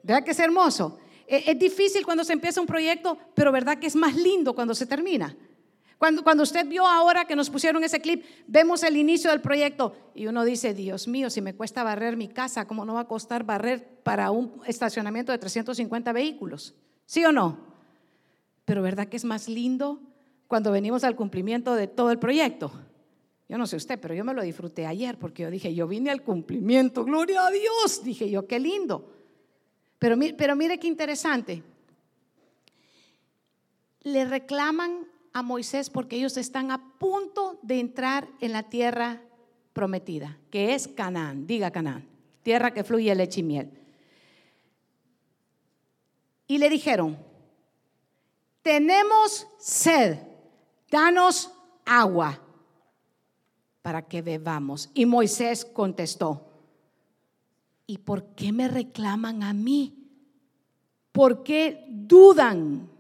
[0.03, 0.99] ¿Verdad que es hermoso?
[1.29, 4.75] E, es difícil cuando se empieza un proyecto, pero verdad que es más lindo cuando
[4.75, 5.37] se termina.
[5.99, 9.95] Cuando, cuando usted vio ahora que nos pusieron ese clip, vemos el inicio del proyecto
[10.15, 13.09] y uno dice, Dios mío, si me cuesta barrer mi casa, ¿cómo no va a
[13.09, 16.75] costar barrer para un estacionamiento de 350 vehículos?
[17.05, 17.59] ¿Sí o no?
[18.65, 20.01] Pero verdad que es más lindo
[20.47, 22.73] cuando venimos al cumplimiento de todo el proyecto.
[23.49, 26.11] Yo no sé usted, pero yo me lo disfruté ayer porque yo dije, yo vine
[26.11, 29.18] al cumplimiento, gloria a Dios, dije yo, qué lindo.
[29.99, 31.63] Pero, pero mire qué interesante.
[34.03, 39.23] Le reclaman a Moisés porque ellos están a punto de entrar en la tierra
[39.73, 42.07] prometida, que es Canaán, diga Canaán,
[42.43, 43.71] tierra que fluye leche y miel.
[46.47, 47.19] Y le dijeron,
[48.63, 50.19] tenemos sed,
[50.91, 51.53] danos
[51.85, 52.41] agua
[53.83, 54.91] para que bebamos.
[54.95, 56.48] Y Moisés contestó,
[57.91, 59.95] ¿Y por qué me reclaman a mí?
[61.11, 62.91] ¿Por qué dudan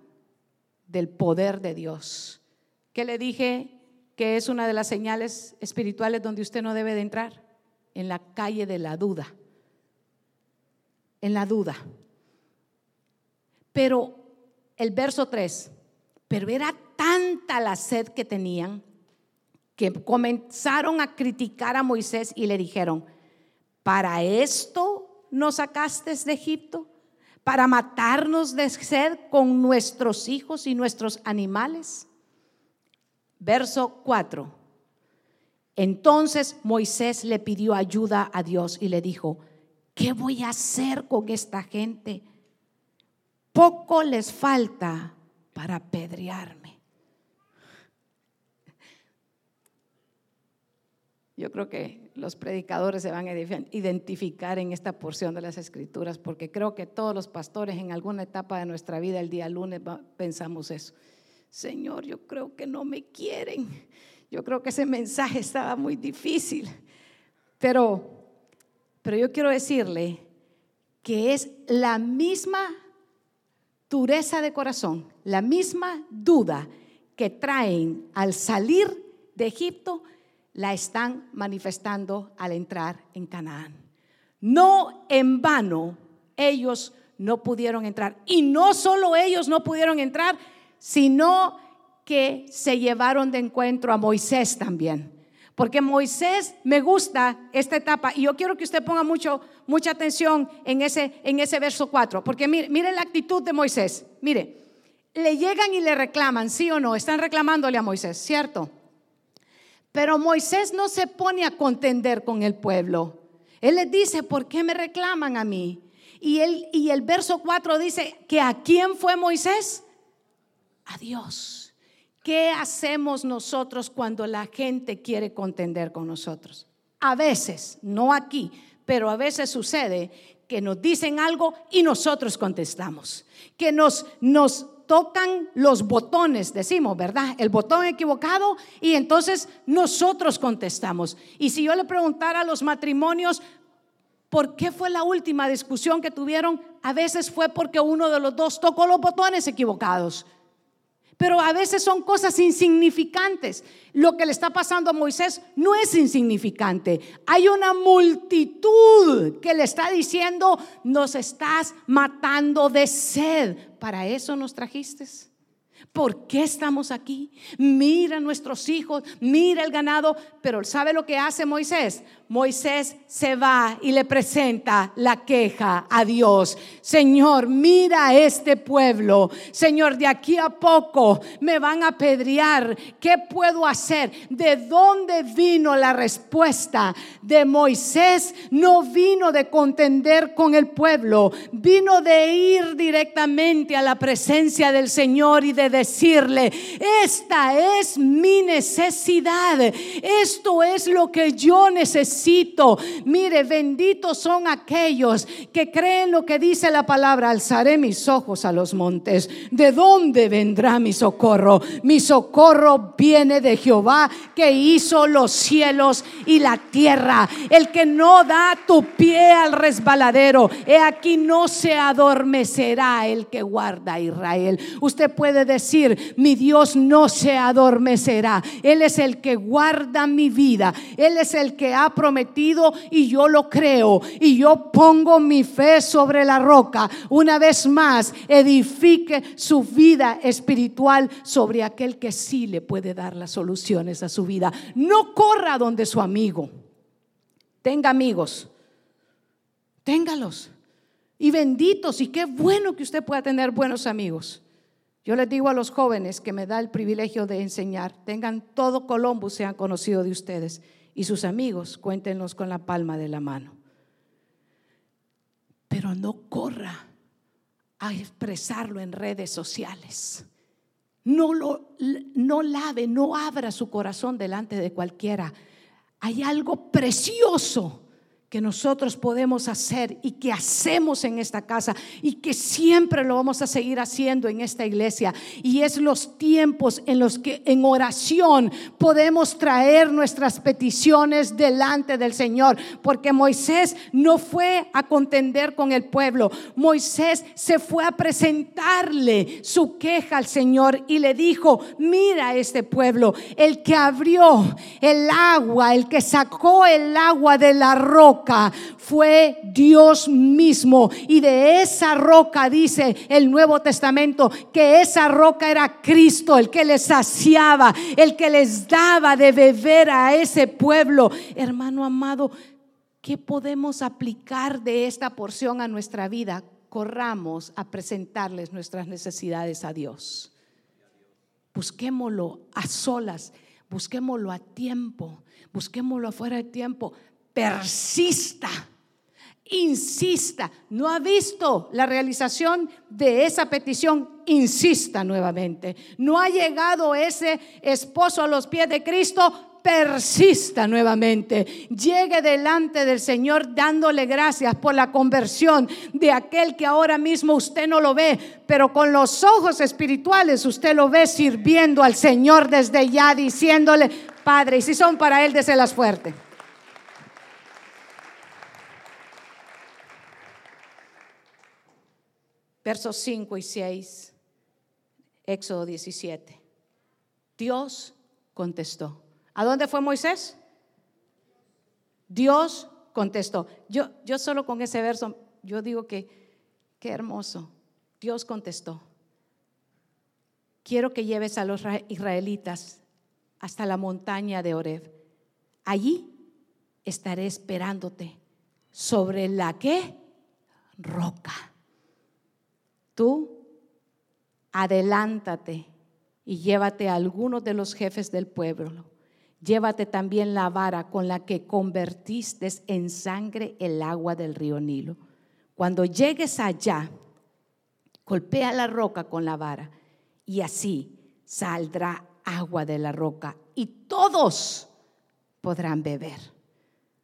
[0.86, 2.41] del poder de Dios?
[2.95, 3.82] ¿Qué le dije
[4.16, 7.45] que es una de las señales espirituales donde usted no debe de entrar?
[7.93, 9.34] En la calle de la duda.
[11.20, 11.76] En la duda.
[13.74, 14.14] Pero
[14.78, 15.70] el verso 3,
[16.28, 18.82] pero era tanta la sed que tenían
[19.76, 23.05] que comenzaron a criticar a Moisés y le dijeron,
[23.89, 26.86] ¿Para esto nos sacaste de Egipto?
[27.43, 32.07] ¿Para matarnos de sed con nuestros hijos y nuestros animales?
[33.39, 34.55] Verso 4.
[35.74, 39.39] Entonces Moisés le pidió ayuda a Dios y le dijo,
[39.95, 42.22] ¿qué voy a hacer con esta gente?
[43.55, 45.14] Poco les falta
[45.55, 46.67] para apedrearme.
[51.39, 56.18] Yo creo que los predicadores se van a identificar en esta porción de las escrituras,
[56.18, 59.80] porque creo que todos los pastores en alguna etapa de nuestra vida el día lunes
[60.16, 60.95] pensamos eso.
[61.49, 63.68] Señor, yo creo que no me quieren.
[64.32, 66.68] Yo creo que ese mensaje estaba muy difícil.
[67.59, 68.03] Pero,
[69.01, 70.18] pero yo quiero decirle
[71.05, 72.68] que es la misma
[73.89, 76.68] dureza de corazón, la misma duda
[77.14, 79.05] que traen al salir
[79.36, 80.03] de Egipto,
[80.53, 83.74] la están manifestando al entrar en Canaán.
[84.40, 85.96] No en vano
[86.36, 88.16] ellos no pudieron entrar.
[88.26, 90.38] Y no solo ellos no pudieron entrar,
[90.78, 91.59] sino
[92.05, 95.12] que se llevaron de encuentro a Moisés también.
[95.55, 100.49] Porque Moisés me gusta esta etapa y yo quiero que usted ponga mucho, mucha atención
[100.64, 102.22] en ese, en ese verso 4.
[102.22, 104.07] Porque mire, mire la actitud de Moisés.
[104.20, 104.59] Mire,
[105.14, 108.70] le llegan y le reclaman, sí o no, están reclamándole a Moisés, ¿cierto?
[109.99, 113.18] Pero Moisés no se pone a contender con el pueblo.
[113.61, 115.82] Él les dice, ¿por qué me reclaman a mí?
[116.20, 119.82] Y, él, y el verso 4 dice que a quién fue Moisés?
[120.84, 121.74] A Dios.
[122.22, 126.68] ¿Qué hacemos nosotros cuando la gente quiere contender con nosotros?
[127.01, 128.53] A veces, no aquí,
[128.84, 130.12] pero a veces sucede
[130.46, 133.24] que nos dicen algo y nosotros contestamos.
[133.57, 137.36] Que nos, nos tocan los botones, decimos, ¿verdad?
[137.39, 141.16] El botón equivocado y entonces nosotros contestamos.
[141.39, 143.41] Y si yo le preguntara a los matrimonios,
[144.28, 146.61] ¿Por qué fue la última discusión que tuvieron?
[146.82, 150.26] A veces fue porque uno de los dos tocó los botones equivocados.
[151.18, 153.64] Pero a veces son cosas insignificantes.
[153.92, 157.00] Lo que le está pasando a Moisés no es insignificante.
[157.26, 163.56] Hay una multitud que le está diciendo, nos estás matando de sed.
[163.80, 165.06] ¿Para eso nos trajiste?
[165.92, 167.32] ¿Por qué estamos aquí?
[167.58, 172.04] Mira nuestros hijos, mira el ganado, pero ¿sabe lo que hace Moisés?
[172.31, 176.59] Moisés se va y le presenta la queja a Dios.
[176.83, 179.31] Señor, mira este pueblo.
[179.51, 182.76] Señor, de aquí a poco me van a pedrear.
[183.01, 184.12] ¿Qué puedo hacer?
[184.29, 188.35] ¿De dónde vino la respuesta de Moisés?
[188.51, 194.91] No vino de contender con el pueblo, vino de ir directamente a la presencia del
[194.91, 196.53] Señor y de decirle,
[197.03, 199.59] esta es mi necesidad.
[200.03, 202.17] Esto es lo que yo necesito
[203.04, 207.30] Mire, benditos son aquellos que creen lo que dice la palabra.
[207.30, 209.28] Alzaré mis ojos a los montes.
[209.50, 211.60] ¿De dónde vendrá mi socorro?
[211.82, 217.28] Mi socorro viene de Jehová que hizo los cielos y la tierra.
[217.50, 220.50] El que no da tu pie al resbaladero.
[220.66, 224.58] He aquí no se adormecerá el que guarda a Israel.
[224.80, 228.42] Usted puede decir, mi Dios no se adormecerá.
[228.62, 230.74] Él es el que guarda mi vida.
[230.96, 235.44] Él es el que ha prometido prometido y yo lo creo y yo pongo mi
[235.44, 236.90] fe sobre la roca.
[237.11, 243.32] Una vez más, edifique su vida espiritual sobre aquel que sí le puede dar las
[243.32, 244.50] soluciones a su vida.
[244.74, 246.48] No corra donde su amigo.
[247.61, 248.48] Tenga amigos.
[249.84, 250.50] Téngalos.
[251.18, 254.40] Y benditos, y qué bueno que usted pueda tener buenos amigos.
[255.04, 258.86] Yo les digo a los jóvenes que me da el privilegio de enseñar, tengan todo
[258.86, 260.62] Columbus, sean conocido de ustedes
[260.99, 263.53] y sus amigos, cuéntenos con la palma de la mano.
[265.68, 266.88] Pero no corra
[267.78, 270.26] a expresarlo en redes sociales.
[271.05, 271.76] No lo
[272.16, 275.32] no lave, no abra su corazón delante de cualquiera.
[276.01, 277.88] Hay algo precioso
[278.29, 283.41] que nosotros podemos hacer y que hacemos en esta casa y que siempre lo vamos
[283.41, 285.14] a seguir haciendo en esta iglesia.
[285.43, 292.12] Y es los tiempos en los que en oración podemos traer nuestras peticiones delante del
[292.12, 292.59] Señor.
[292.83, 296.31] Porque Moisés no fue a contender con el pueblo.
[296.55, 303.14] Moisés se fue a presentarle su queja al Señor y le dijo, mira este pueblo,
[303.39, 308.17] el que abrió el agua, el que sacó el agua de la roca
[308.76, 310.90] fue Dios mismo.
[311.08, 316.64] Y de esa roca dice el Nuevo Testamento que esa roca era Cristo, el que
[316.64, 321.10] les saciaba, el que les daba de beber a ese pueblo.
[321.34, 322.30] Hermano amado,
[323.00, 326.44] ¿qué podemos aplicar de esta porción a nuestra vida?
[326.68, 330.32] Corramos a presentarles nuestras necesidades a Dios.
[331.54, 333.32] Busquémoslo a solas,
[333.68, 336.92] busquémoslo a tiempo, busquémoslo afuera de tiempo
[337.39, 338.49] persista,
[339.45, 340.51] insista.
[340.70, 344.22] ¿No ha visto la realización de esa petición?
[344.26, 345.76] Insista nuevamente.
[345.99, 349.45] ¿No ha llegado ese esposo a los pies de Cristo?
[349.61, 356.97] persista nuevamente, llegue delante del Señor dándole gracias por la conversión de aquel que ahora
[356.97, 361.97] mismo usted no lo ve, pero con los ojos espirituales usted lo ve sirviendo al
[361.97, 363.91] Señor desde ya, diciéndole,
[364.24, 366.14] Padre, y si son para Él, déselas fuerte.
[372.68, 374.14] Versos 5 y 6,
[375.24, 376.38] Éxodo 17.
[377.38, 377.94] Dios
[378.34, 379.00] contestó.
[379.32, 380.36] ¿A dónde fue Moisés?
[382.08, 383.46] Dios contestó.
[383.70, 386.36] Yo, yo solo con ese verso, yo digo que,
[386.78, 387.50] qué hermoso.
[388.02, 388.82] Dios contestó.
[390.62, 392.82] Quiero que lleves a los israelitas
[393.38, 394.92] hasta la montaña de Oreb.
[395.64, 396.14] Allí
[396.84, 398.18] estaré esperándote.
[398.70, 399.94] ¿Sobre la qué?
[400.76, 401.54] Roca.
[402.99, 403.46] Tú
[404.51, 405.68] adelántate
[406.24, 408.86] y llévate a algunos de los jefes del pueblo.
[409.40, 414.96] Llévate también la vara con la que convertiste en sangre el agua del río Nilo.
[415.55, 416.90] Cuando llegues allá,
[418.05, 419.70] golpea la roca con la vara
[420.26, 424.68] y así saldrá agua de la roca y todos
[425.40, 426.18] podrán beber.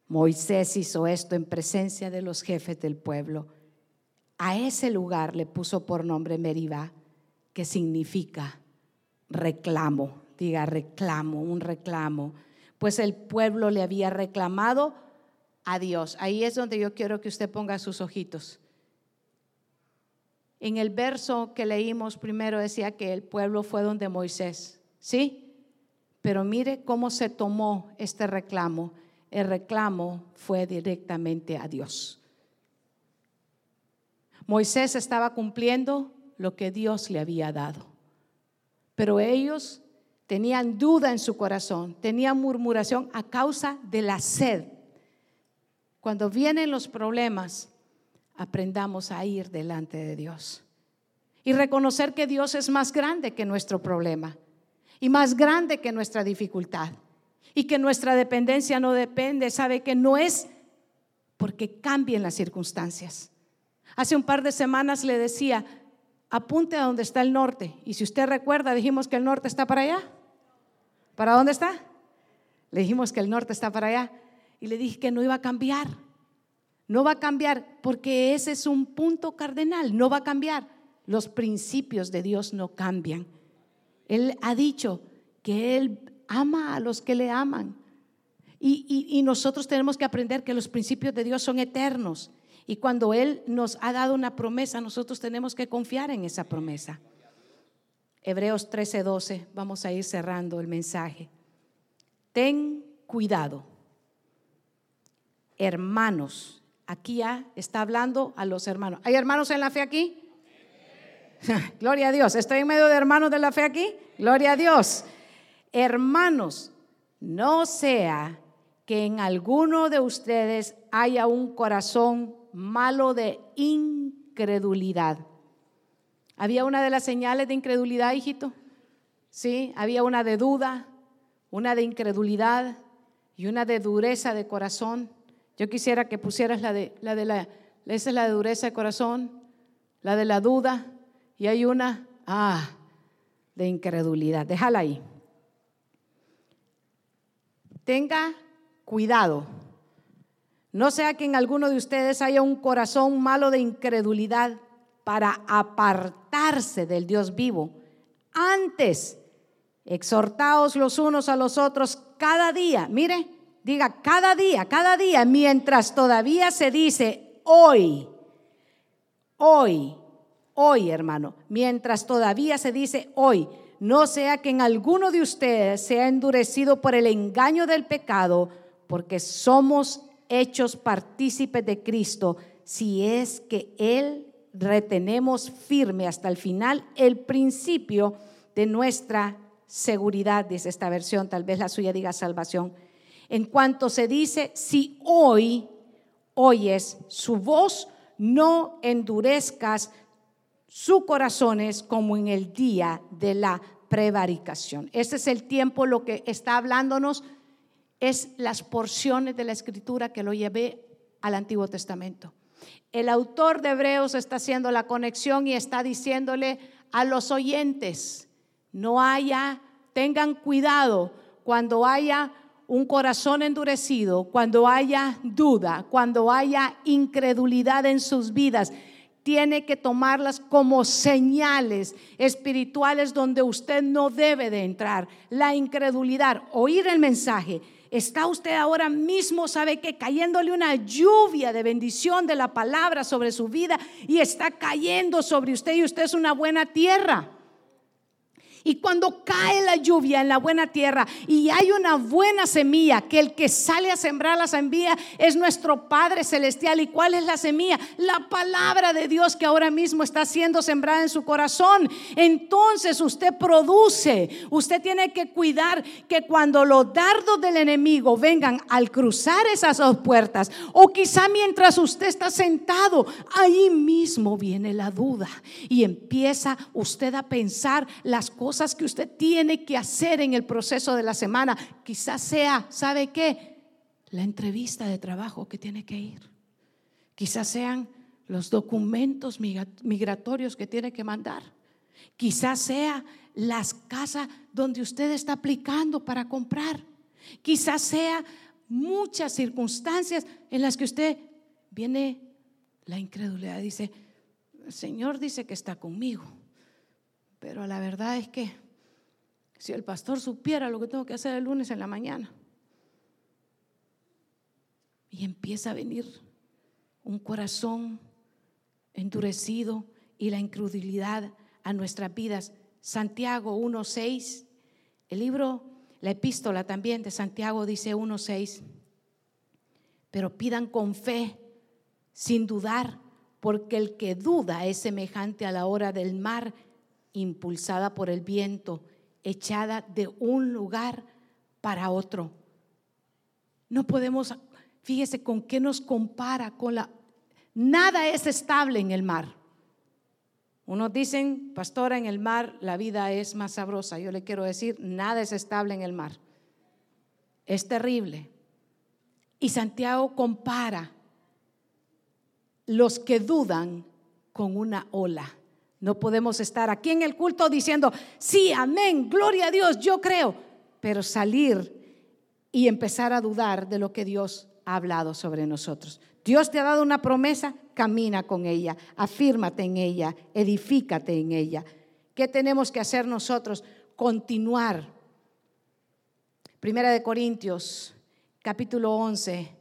[0.08, 3.46] Moisés hizo esto en presencia de los jefes del pueblo.
[4.38, 6.92] A ese lugar le puso por nombre Meribá,
[7.52, 8.60] que significa
[9.30, 10.22] reclamo.
[10.38, 12.34] Diga reclamo, un reclamo.
[12.78, 14.94] Pues el pueblo le había reclamado
[15.64, 16.16] a Dios.
[16.20, 18.60] Ahí es donde yo quiero que usted ponga sus ojitos.
[20.60, 25.52] En el verso que leímos primero decía que el pueblo fue donde Moisés, ¿sí?
[26.22, 28.92] Pero mire cómo se tomó este reclamo.
[29.30, 32.23] El reclamo fue directamente a Dios.
[34.46, 37.86] Moisés estaba cumpliendo lo que Dios le había dado.
[38.94, 39.82] Pero ellos
[40.26, 44.64] tenían duda en su corazón, tenían murmuración a causa de la sed.
[46.00, 47.68] Cuando vienen los problemas,
[48.36, 50.62] aprendamos a ir delante de Dios
[51.44, 54.36] y reconocer que Dios es más grande que nuestro problema
[55.00, 56.90] y más grande que nuestra dificultad
[57.54, 60.48] y que nuestra dependencia no depende, sabe que no es
[61.36, 63.30] porque cambien las circunstancias.
[63.96, 65.64] Hace un par de semanas le decía,
[66.30, 67.74] apunte a donde está el norte.
[67.84, 69.98] Y si usted recuerda, dijimos que el norte está para allá.
[71.14, 71.72] ¿Para dónde está?
[72.70, 74.12] Le dijimos que el norte está para allá.
[74.60, 75.86] Y le dije que no iba a cambiar.
[76.88, 79.96] No va a cambiar porque ese es un punto cardenal.
[79.96, 80.66] No va a cambiar.
[81.06, 83.26] Los principios de Dios no cambian.
[84.08, 85.00] Él ha dicho
[85.42, 87.76] que Él ama a los que le aman.
[88.58, 92.30] Y, y, nosotros tenemos que aprender que los principios de Dios son eternos.
[92.66, 97.00] Y cuando Él nos ha dado una promesa, nosotros tenemos que confiar en esa promesa.
[98.22, 101.28] Hebreos 13:12, vamos a ir cerrando el mensaje.
[102.32, 103.64] Ten cuidado,
[105.58, 106.62] hermanos.
[106.86, 109.00] Aquí ya está hablando a los hermanos.
[109.04, 110.24] ¿Hay hermanos en la fe aquí?
[111.80, 112.34] Gloria a Dios.
[112.34, 113.94] ¿Estoy en medio de hermanos de la fe aquí?
[114.18, 115.04] Gloria a Dios.
[115.72, 116.72] Hermanos,
[117.20, 118.38] no sea
[118.84, 125.18] que en alguno de ustedes haya un corazón malo de incredulidad.
[126.36, 128.52] Había una de las señales de incredulidad, hijito.
[129.30, 130.88] Sí, había una de duda,
[131.50, 132.78] una de incredulidad
[133.36, 135.10] y una de dureza de corazón.
[135.56, 137.48] Yo quisiera que pusieras la de la de la
[137.86, 139.42] esa es la dureza de corazón,
[140.02, 140.86] la de la duda
[141.36, 142.70] y hay una ah
[143.54, 144.46] de incredulidad.
[144.46, 145.02] Déjala ahí.
[147.84, 148.32] Tenga
[148.84, 149.46] cuidado.
[150.74, 154.58] No sea que en alguno de ustedes haya un corazón malo de incredulidad
[155.04, 157.70] para apartarse del Dios vivo.
[158.32, 159.16] Antes,
[159.84, 162.88] exhortaos los unos a los otros cada día.
[162.90, 163.28] Mire,
[163.62, 168.08] diga cada día, cada día, mientras todavía se dice hoy,
[169.36, 169.94] hoy,
[170.54, 173.48] hoy, hermano, mientras todavía se dice hoy
[173.78, 178.48] no sea que en alguno de ustedes sea endurecido por el engaño del pecado,
[178.86, 186.84] porque somos hechos partícipes de Cristo, si es que Él retenemos firme hasta el final
[186.96, 188.14] el principio
[188.54, 192.72] de nuestra seguridad, dice esta versión, tal vez la suya diga salvación.
[193.28, 195.68] En cuanto se dice, si hoy
[196.34, 199.90] oyes su voz, no endurezcas
[200.68, 204.90] sus corazones como en el día de la prevaricación.
[204.92, 207.24] Ese es el tiempo, lo que está hablándonos
[208.00, 210.84] es las porciones de la escritura que lo llevé
[211.20, 212.32] al Antiguo Testamento.
[212.92, 216.58] El autor de Hebreos está haciendo la conexión y está diciéndole
[216.92, 218.28] a los oyentes,
[218.72, 219.60] no haya,
[219.92, 222.32] tengan cuidado cuando haya
[222.66, 228.72] un corazón endurecido, cuando haya duda, cuando haya incredulidad en sus vidas
[229.24, 235.08] tiene que tomarlas como señales espirituales donde usted no debe de entrar.
[235.30, 237.62] La incredulidad, oír el mensaje,
[237.94, 243.30] Está usted ahora mismo, sabe que cayéndole una lluvia de bendición de la palabra sobre
[243.30, 243.78] su vida
[244.08, 247.33] y está cayendo sobre usted y usted es una buena tierra.
[248.66, 253.20] Y cuando cae la lluvia en la buena tierra y hay una buena semilla, que
[253.20, 256.80] el que sale a sembrar la semilla es nuestro Padre Celestial.
[256.80, 257.78] ¿Y cuál es la semilla?
[257.98, 261.90] La palabra de Dios que ahora mismo está siendo sembrada en su corazón.
[262.16, 268.90] Entonces usted produce, usted tiene que cuidar que cuando los dardos del enemigo vengan al
[268.90, 273.04] cruzar esas dos puertas, o quizá mientras usted está sentado,
[273.34, 275.28] ahí mismo viene la duda
[275.68, 280.94] y empieza usted a pensar las cosas que usted tiene que hacer en el proceso
[280.94, 281.56] de la semana.
[281.84, 283.58] Quizás sea, ¿sabe qué?
[284.10, 286.30] La entrevista de trabajo que tiene que ir.
[287.14, 287.88] Quizás sean
[288.26, 291.42] los documentos migratorios que tiene que mandar.
[292.16, 296.84] Quizás sea las casas donde usted está aplicando para comprar.
[297.42, 298.24] Quizás sea
[298.68, 301.18] muchas circunstancias en las que usted
[301.70, 302.20] viene
[302.84, 303.60] la incredulidad.
[303.60, 303.90] Dice,
[304.64, 306.24] el Señor dice que está conmigo.
[307.44, 308.50] Pero la verdad es que
[309.58, 312.32] si el pastor supiera lo que tengo que hacer el lunes en la mañana,
[315.10, 316.06] y empieza a venir
[317.02, 318.00] un corazón
[318.94, 319.84] endurecido
[320.16, 322.50] y la incredulidad a nuestras vidas.
[322.80, 324.46] Santiago 1.6,
[325.10, 325.64] el libro,
[326.00, 328.62] la epístola también de Santiago dice 1.6,
[330.10, 331.38] pero pidan con fe,
[332.10, 332.98] sin dudar,
[333.40, 336.54] porque el que duda es semejante a la hora del mar
[337.14, 338.82] impulsada por el viento,
[339.22, 341.04] echada de un lugar
[341.62, 342.30] para otro.
[343.70, 344.34] No podemos,
[344.82, 346.90] fíjese con qué nos compara con la...
[347.54, 349.34] Nada es estable en el mar.
[350.66, 353.98] Unos dicen, pastora, en el mar la vida es más sabrosa.
[353.98, 356.18] Yo le quiero decir, nada es estable en el mar.
[357.46, 358.30] Es terrible.
[359.38, 360.90] Y Santiago compara
[362.66, 363.84] los que dudan
[364.32, 365.34] con una ola.
[365.84, 370.34] No podemos estar aquí en el culto diciendo, sí, amén, gloria a Dios, yo creo,
[370.80, 372.00] pero salir
[372.50, 376.00] y empezar a dudar de lo que Dios ha hablado sobre nosotros.
[376.24, 381.62] Dios te ha dado una promesa, camina con ella, afírmate en ella, edifícate en ella.
[382.14, 383.62] ¿Qué tenemos que hacer nosotros?
[383.94, 384.88] Continuar.
[386.60, 387.94] Primera de Corintios,
[388.42, 389.54] capítulo 11,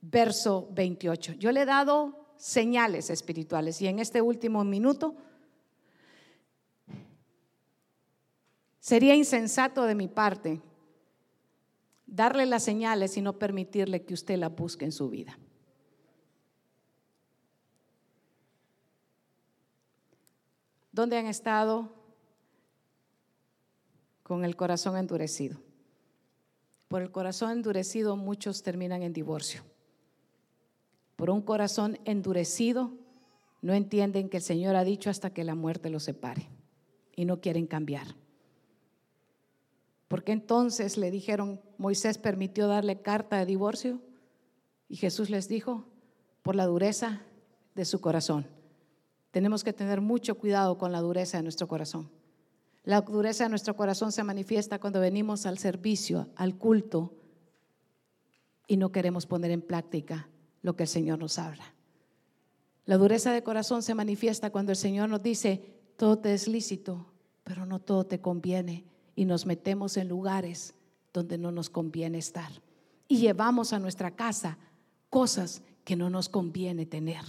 [0.00, 1.34] verso 28.
[1.34, 5.16] Yo le he dado señales espirituales y en este último minuto
[8.80, 10.60] Sería insensato de mi parte
[12.06, 15.38] darle las señales y no permitirle que usted la busque en su vida.
[20.92, 21.94] ¿Dónde han estado
[24.22, 25.60] con el corazón endurecido?
[26.88, 29.62] Por el corazón endurecido muchos terminan en divorcio.
[31.14, 32.92] Por un corazón endurecido
[33.62, 36.48] no entienden que el Señor ha dicho hasta que la muerte los separe
[37.14, 38.08] y no quieren cambiar.
[40.10, 44.00] Porque entonces le dijeron, Moisés permitió darle carta de divorcio
[44.88, 45.86] y Jesús les dijo,
[46.42, 47.22] por la dureza
[47.76, 48.48] de su corazón.
[49.30, 52.10] Tenemos que tener mucho cuidado con la dureza de nuestro corazón.
[52.82, 57.14] La dureza de nuestro corazón se manifiesta cuando venimos al servicio, al culto,
[58.66, 60.28] y no queremos poner en práctica
[60.62, 61.72] lo que el Señor nos habla.
[62.84, 65.62] La dureza de corazón se manifiesta cuando el Señor nos dice,
[65.96, 67.12] todo te es lícito,
[67.44, 68.89] pero no todo te conviene
[69.20, 70.72] y nos metemos en lugares
[71.12, 72.50] donde no nos conviene estar.
[73.06, 74.56] Y llevamos a nuestra casa
[75.10, 77.22] cosas que no nos conviene tener.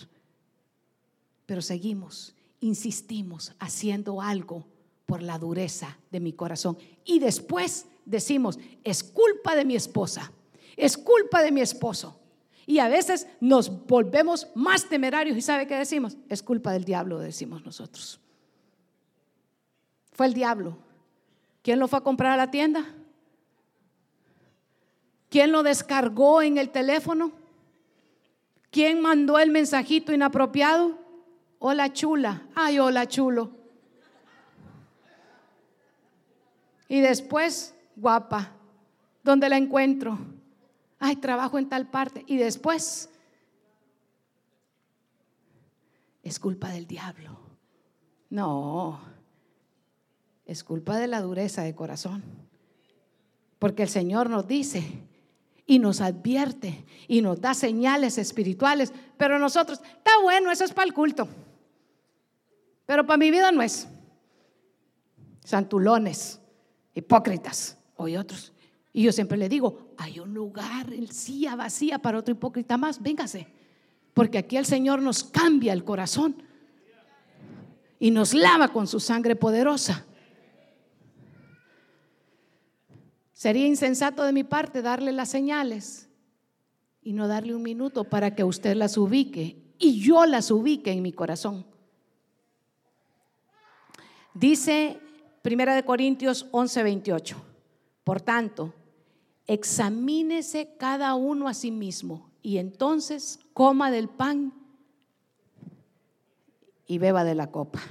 [1.45, 4.65] Pero seguimos, insistimos haciendo algo
[5.05, 6.77] por la dureza de mi corazón.
[7.03, 10.31] Y después decimos, es culpa de mi esposa,
[10.77, 12.17] es culpa de mi esposo.
[12.65, 16.15] Y a veces nos volvemos más temerarios y ¿sabe qué decimos?
[16.29, 18.21] Es culpa del diablo, decimos nosotros.
[20.13, 20.89] Fue el diablo
[21.61, 22.85] ¿Quién lo fue a comprar a la tienda?
[25.29, 27.31] ¿Quién lo descargó en el teléfono?
[28.69, 30.97] ¿Quién mandó el mensajito inapropiado?
[31.59, 32.47] Hola chula.
[32.55, 33.51] Ay, hola chulo.
[36.87, 38.51] Y después, guapa,
[39.23, 40.17] ¿dónde la encuentro?
[40.99, 42.23] Ay, trabajo en tal parte.
[42.27, 43.09] Y después,
[46.23, 47.39] es culpa del diablo.
[48.29, 48.99] No,
[50.51, 52.23] es culpa de la dureza de corazón.
[53.57, 54.83] Porque el Señor nos dice
[55.65, 60.87] y nos advierte y nos da señales espirituales, pero nosotros, está bueno, eso es para
[60.87, 61.27] el culto.
[62.85, 63.87] Pero para mi vida no es.
[65.45, 66.41] Santulones,
[66.93, 68.51] hipócritas, o otros.
[68.91, 73.01] Y yo siempre le digo, hay un lugar, el silla vacía para otro hipócrita más,
[73.01, 73.47] véngase.
[74.13, 76.43] Porque aquí el Señor nos cambia el corazón
[77.99, 80.05] y nos lava con su sangre poderosa.
[83.41, 86.07] Sería insensato de mi parte darle las señales
[87.01, 91.01] y no darle un minuto para que usted las ubique y yo las ubique en
[91.01, 91.65] mi corazón.
[94.35, 94.99] Dice
[95.41, 97.35] Primera de Corintios 11:28.
[98.03, 98.75] Por tanto,
[99.47, 104.53] examínese cada uno a sí mismo y entonces coma del pan
[106.85, 107.81] y beba de la copa.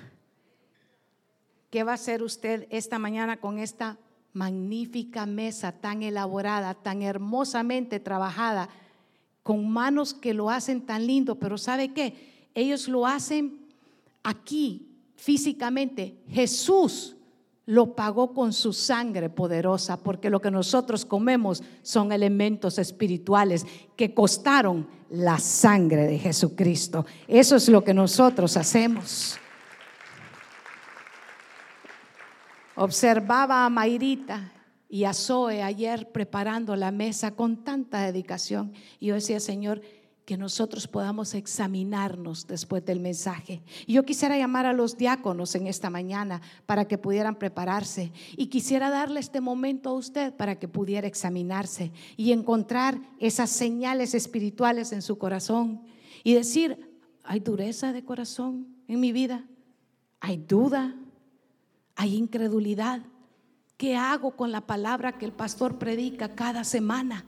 [1.71, 3.99] ¿Qué va a hacer usted esta mañana con esta
[4.33, 8.69] magnífica mesa tan elaborada, tan hermosamente trabajada,
[9.43, 12.49] con manos que lo hacen tan lindo, pero ¿sabe qué?
[12.55, 13.59] Ellos lo hacen
[14.23, 16.23] aquí físicamente.
[16.29, 17.17] Jesús
[17.67, 23.65] lo pagó con su sangre poderosa, porque lo que nosotros comemos son elementos espirituales
[23.97, 27.07] que costaron la sangre de Jesucristo.
[27.29, 29.39] Eso es lo que nosotros hacemos.
[32.81, 34.55] Observaba a Mayrita
[34.89, 38.73] y a Zoe ayer preparando la mesa con tanta dedicación.
[38.99, 39.83] Y yo decía, Señor,
[40.25, 43.63] que nosotros podamos examinarnos después del mensaje.
[43.87, 48.13] Y yo quisiera llamar a los diáconos en esta mañana para que pudieran prepararse.
[48.39, 54.15] Y quisiera darle este momento a usted para que pudiera examinarse y encontrar esas señales
[54.15, 55.83] espirituales en su corazón.
[56.25, 59.45] Y decir, hay dureza de corazón en mi vida,
[60.19, 60.97] hay duda,
[61.97, 63.03] hay incredulidad.
[63.77, 67.25] ¿Qué hago con la palabra que el pastor predica cada semana?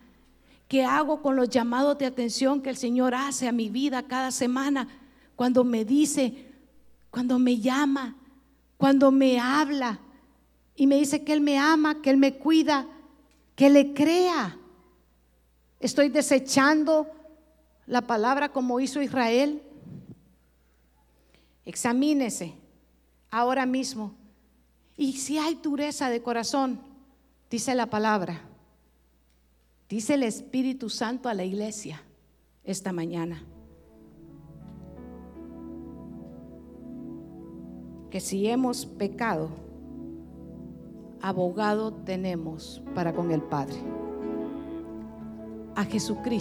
[0.69, 4.31] ¿Qué hago con los llamados de atención que el Señor hace a mi vida cada
[4.31, 4.89] semana?
[5.37, 6.53] Cuando me dice,
[7.11, 8.17] cuando me llama,
[8.77, 10.01] cuando me habla
[10.77, 12.87] y me dice que Él me ama, que Él me cuida,
[13.55, 14.57] que le crea.
[15.79, 17.07] Estoy desechando
[17.87, 19.63] la palabra como hizo Israel.
[21.65, 22.55] Examínese
[23.31, 24.15] ahora mismo
[25.03, 26.79] y si hay dureza de corazón,
[27.51, 28.41] dice la palabra,
[29.89, 32.01] dice el Espíritu Santo a la iglesia
[32.63, 33.43] esta mañana,
[38.13, 39.51] que si hemos pecado,
[41.21, 43.83] abogado tenemos para con el Padre,
[45.75, 46.33] a Jesucristo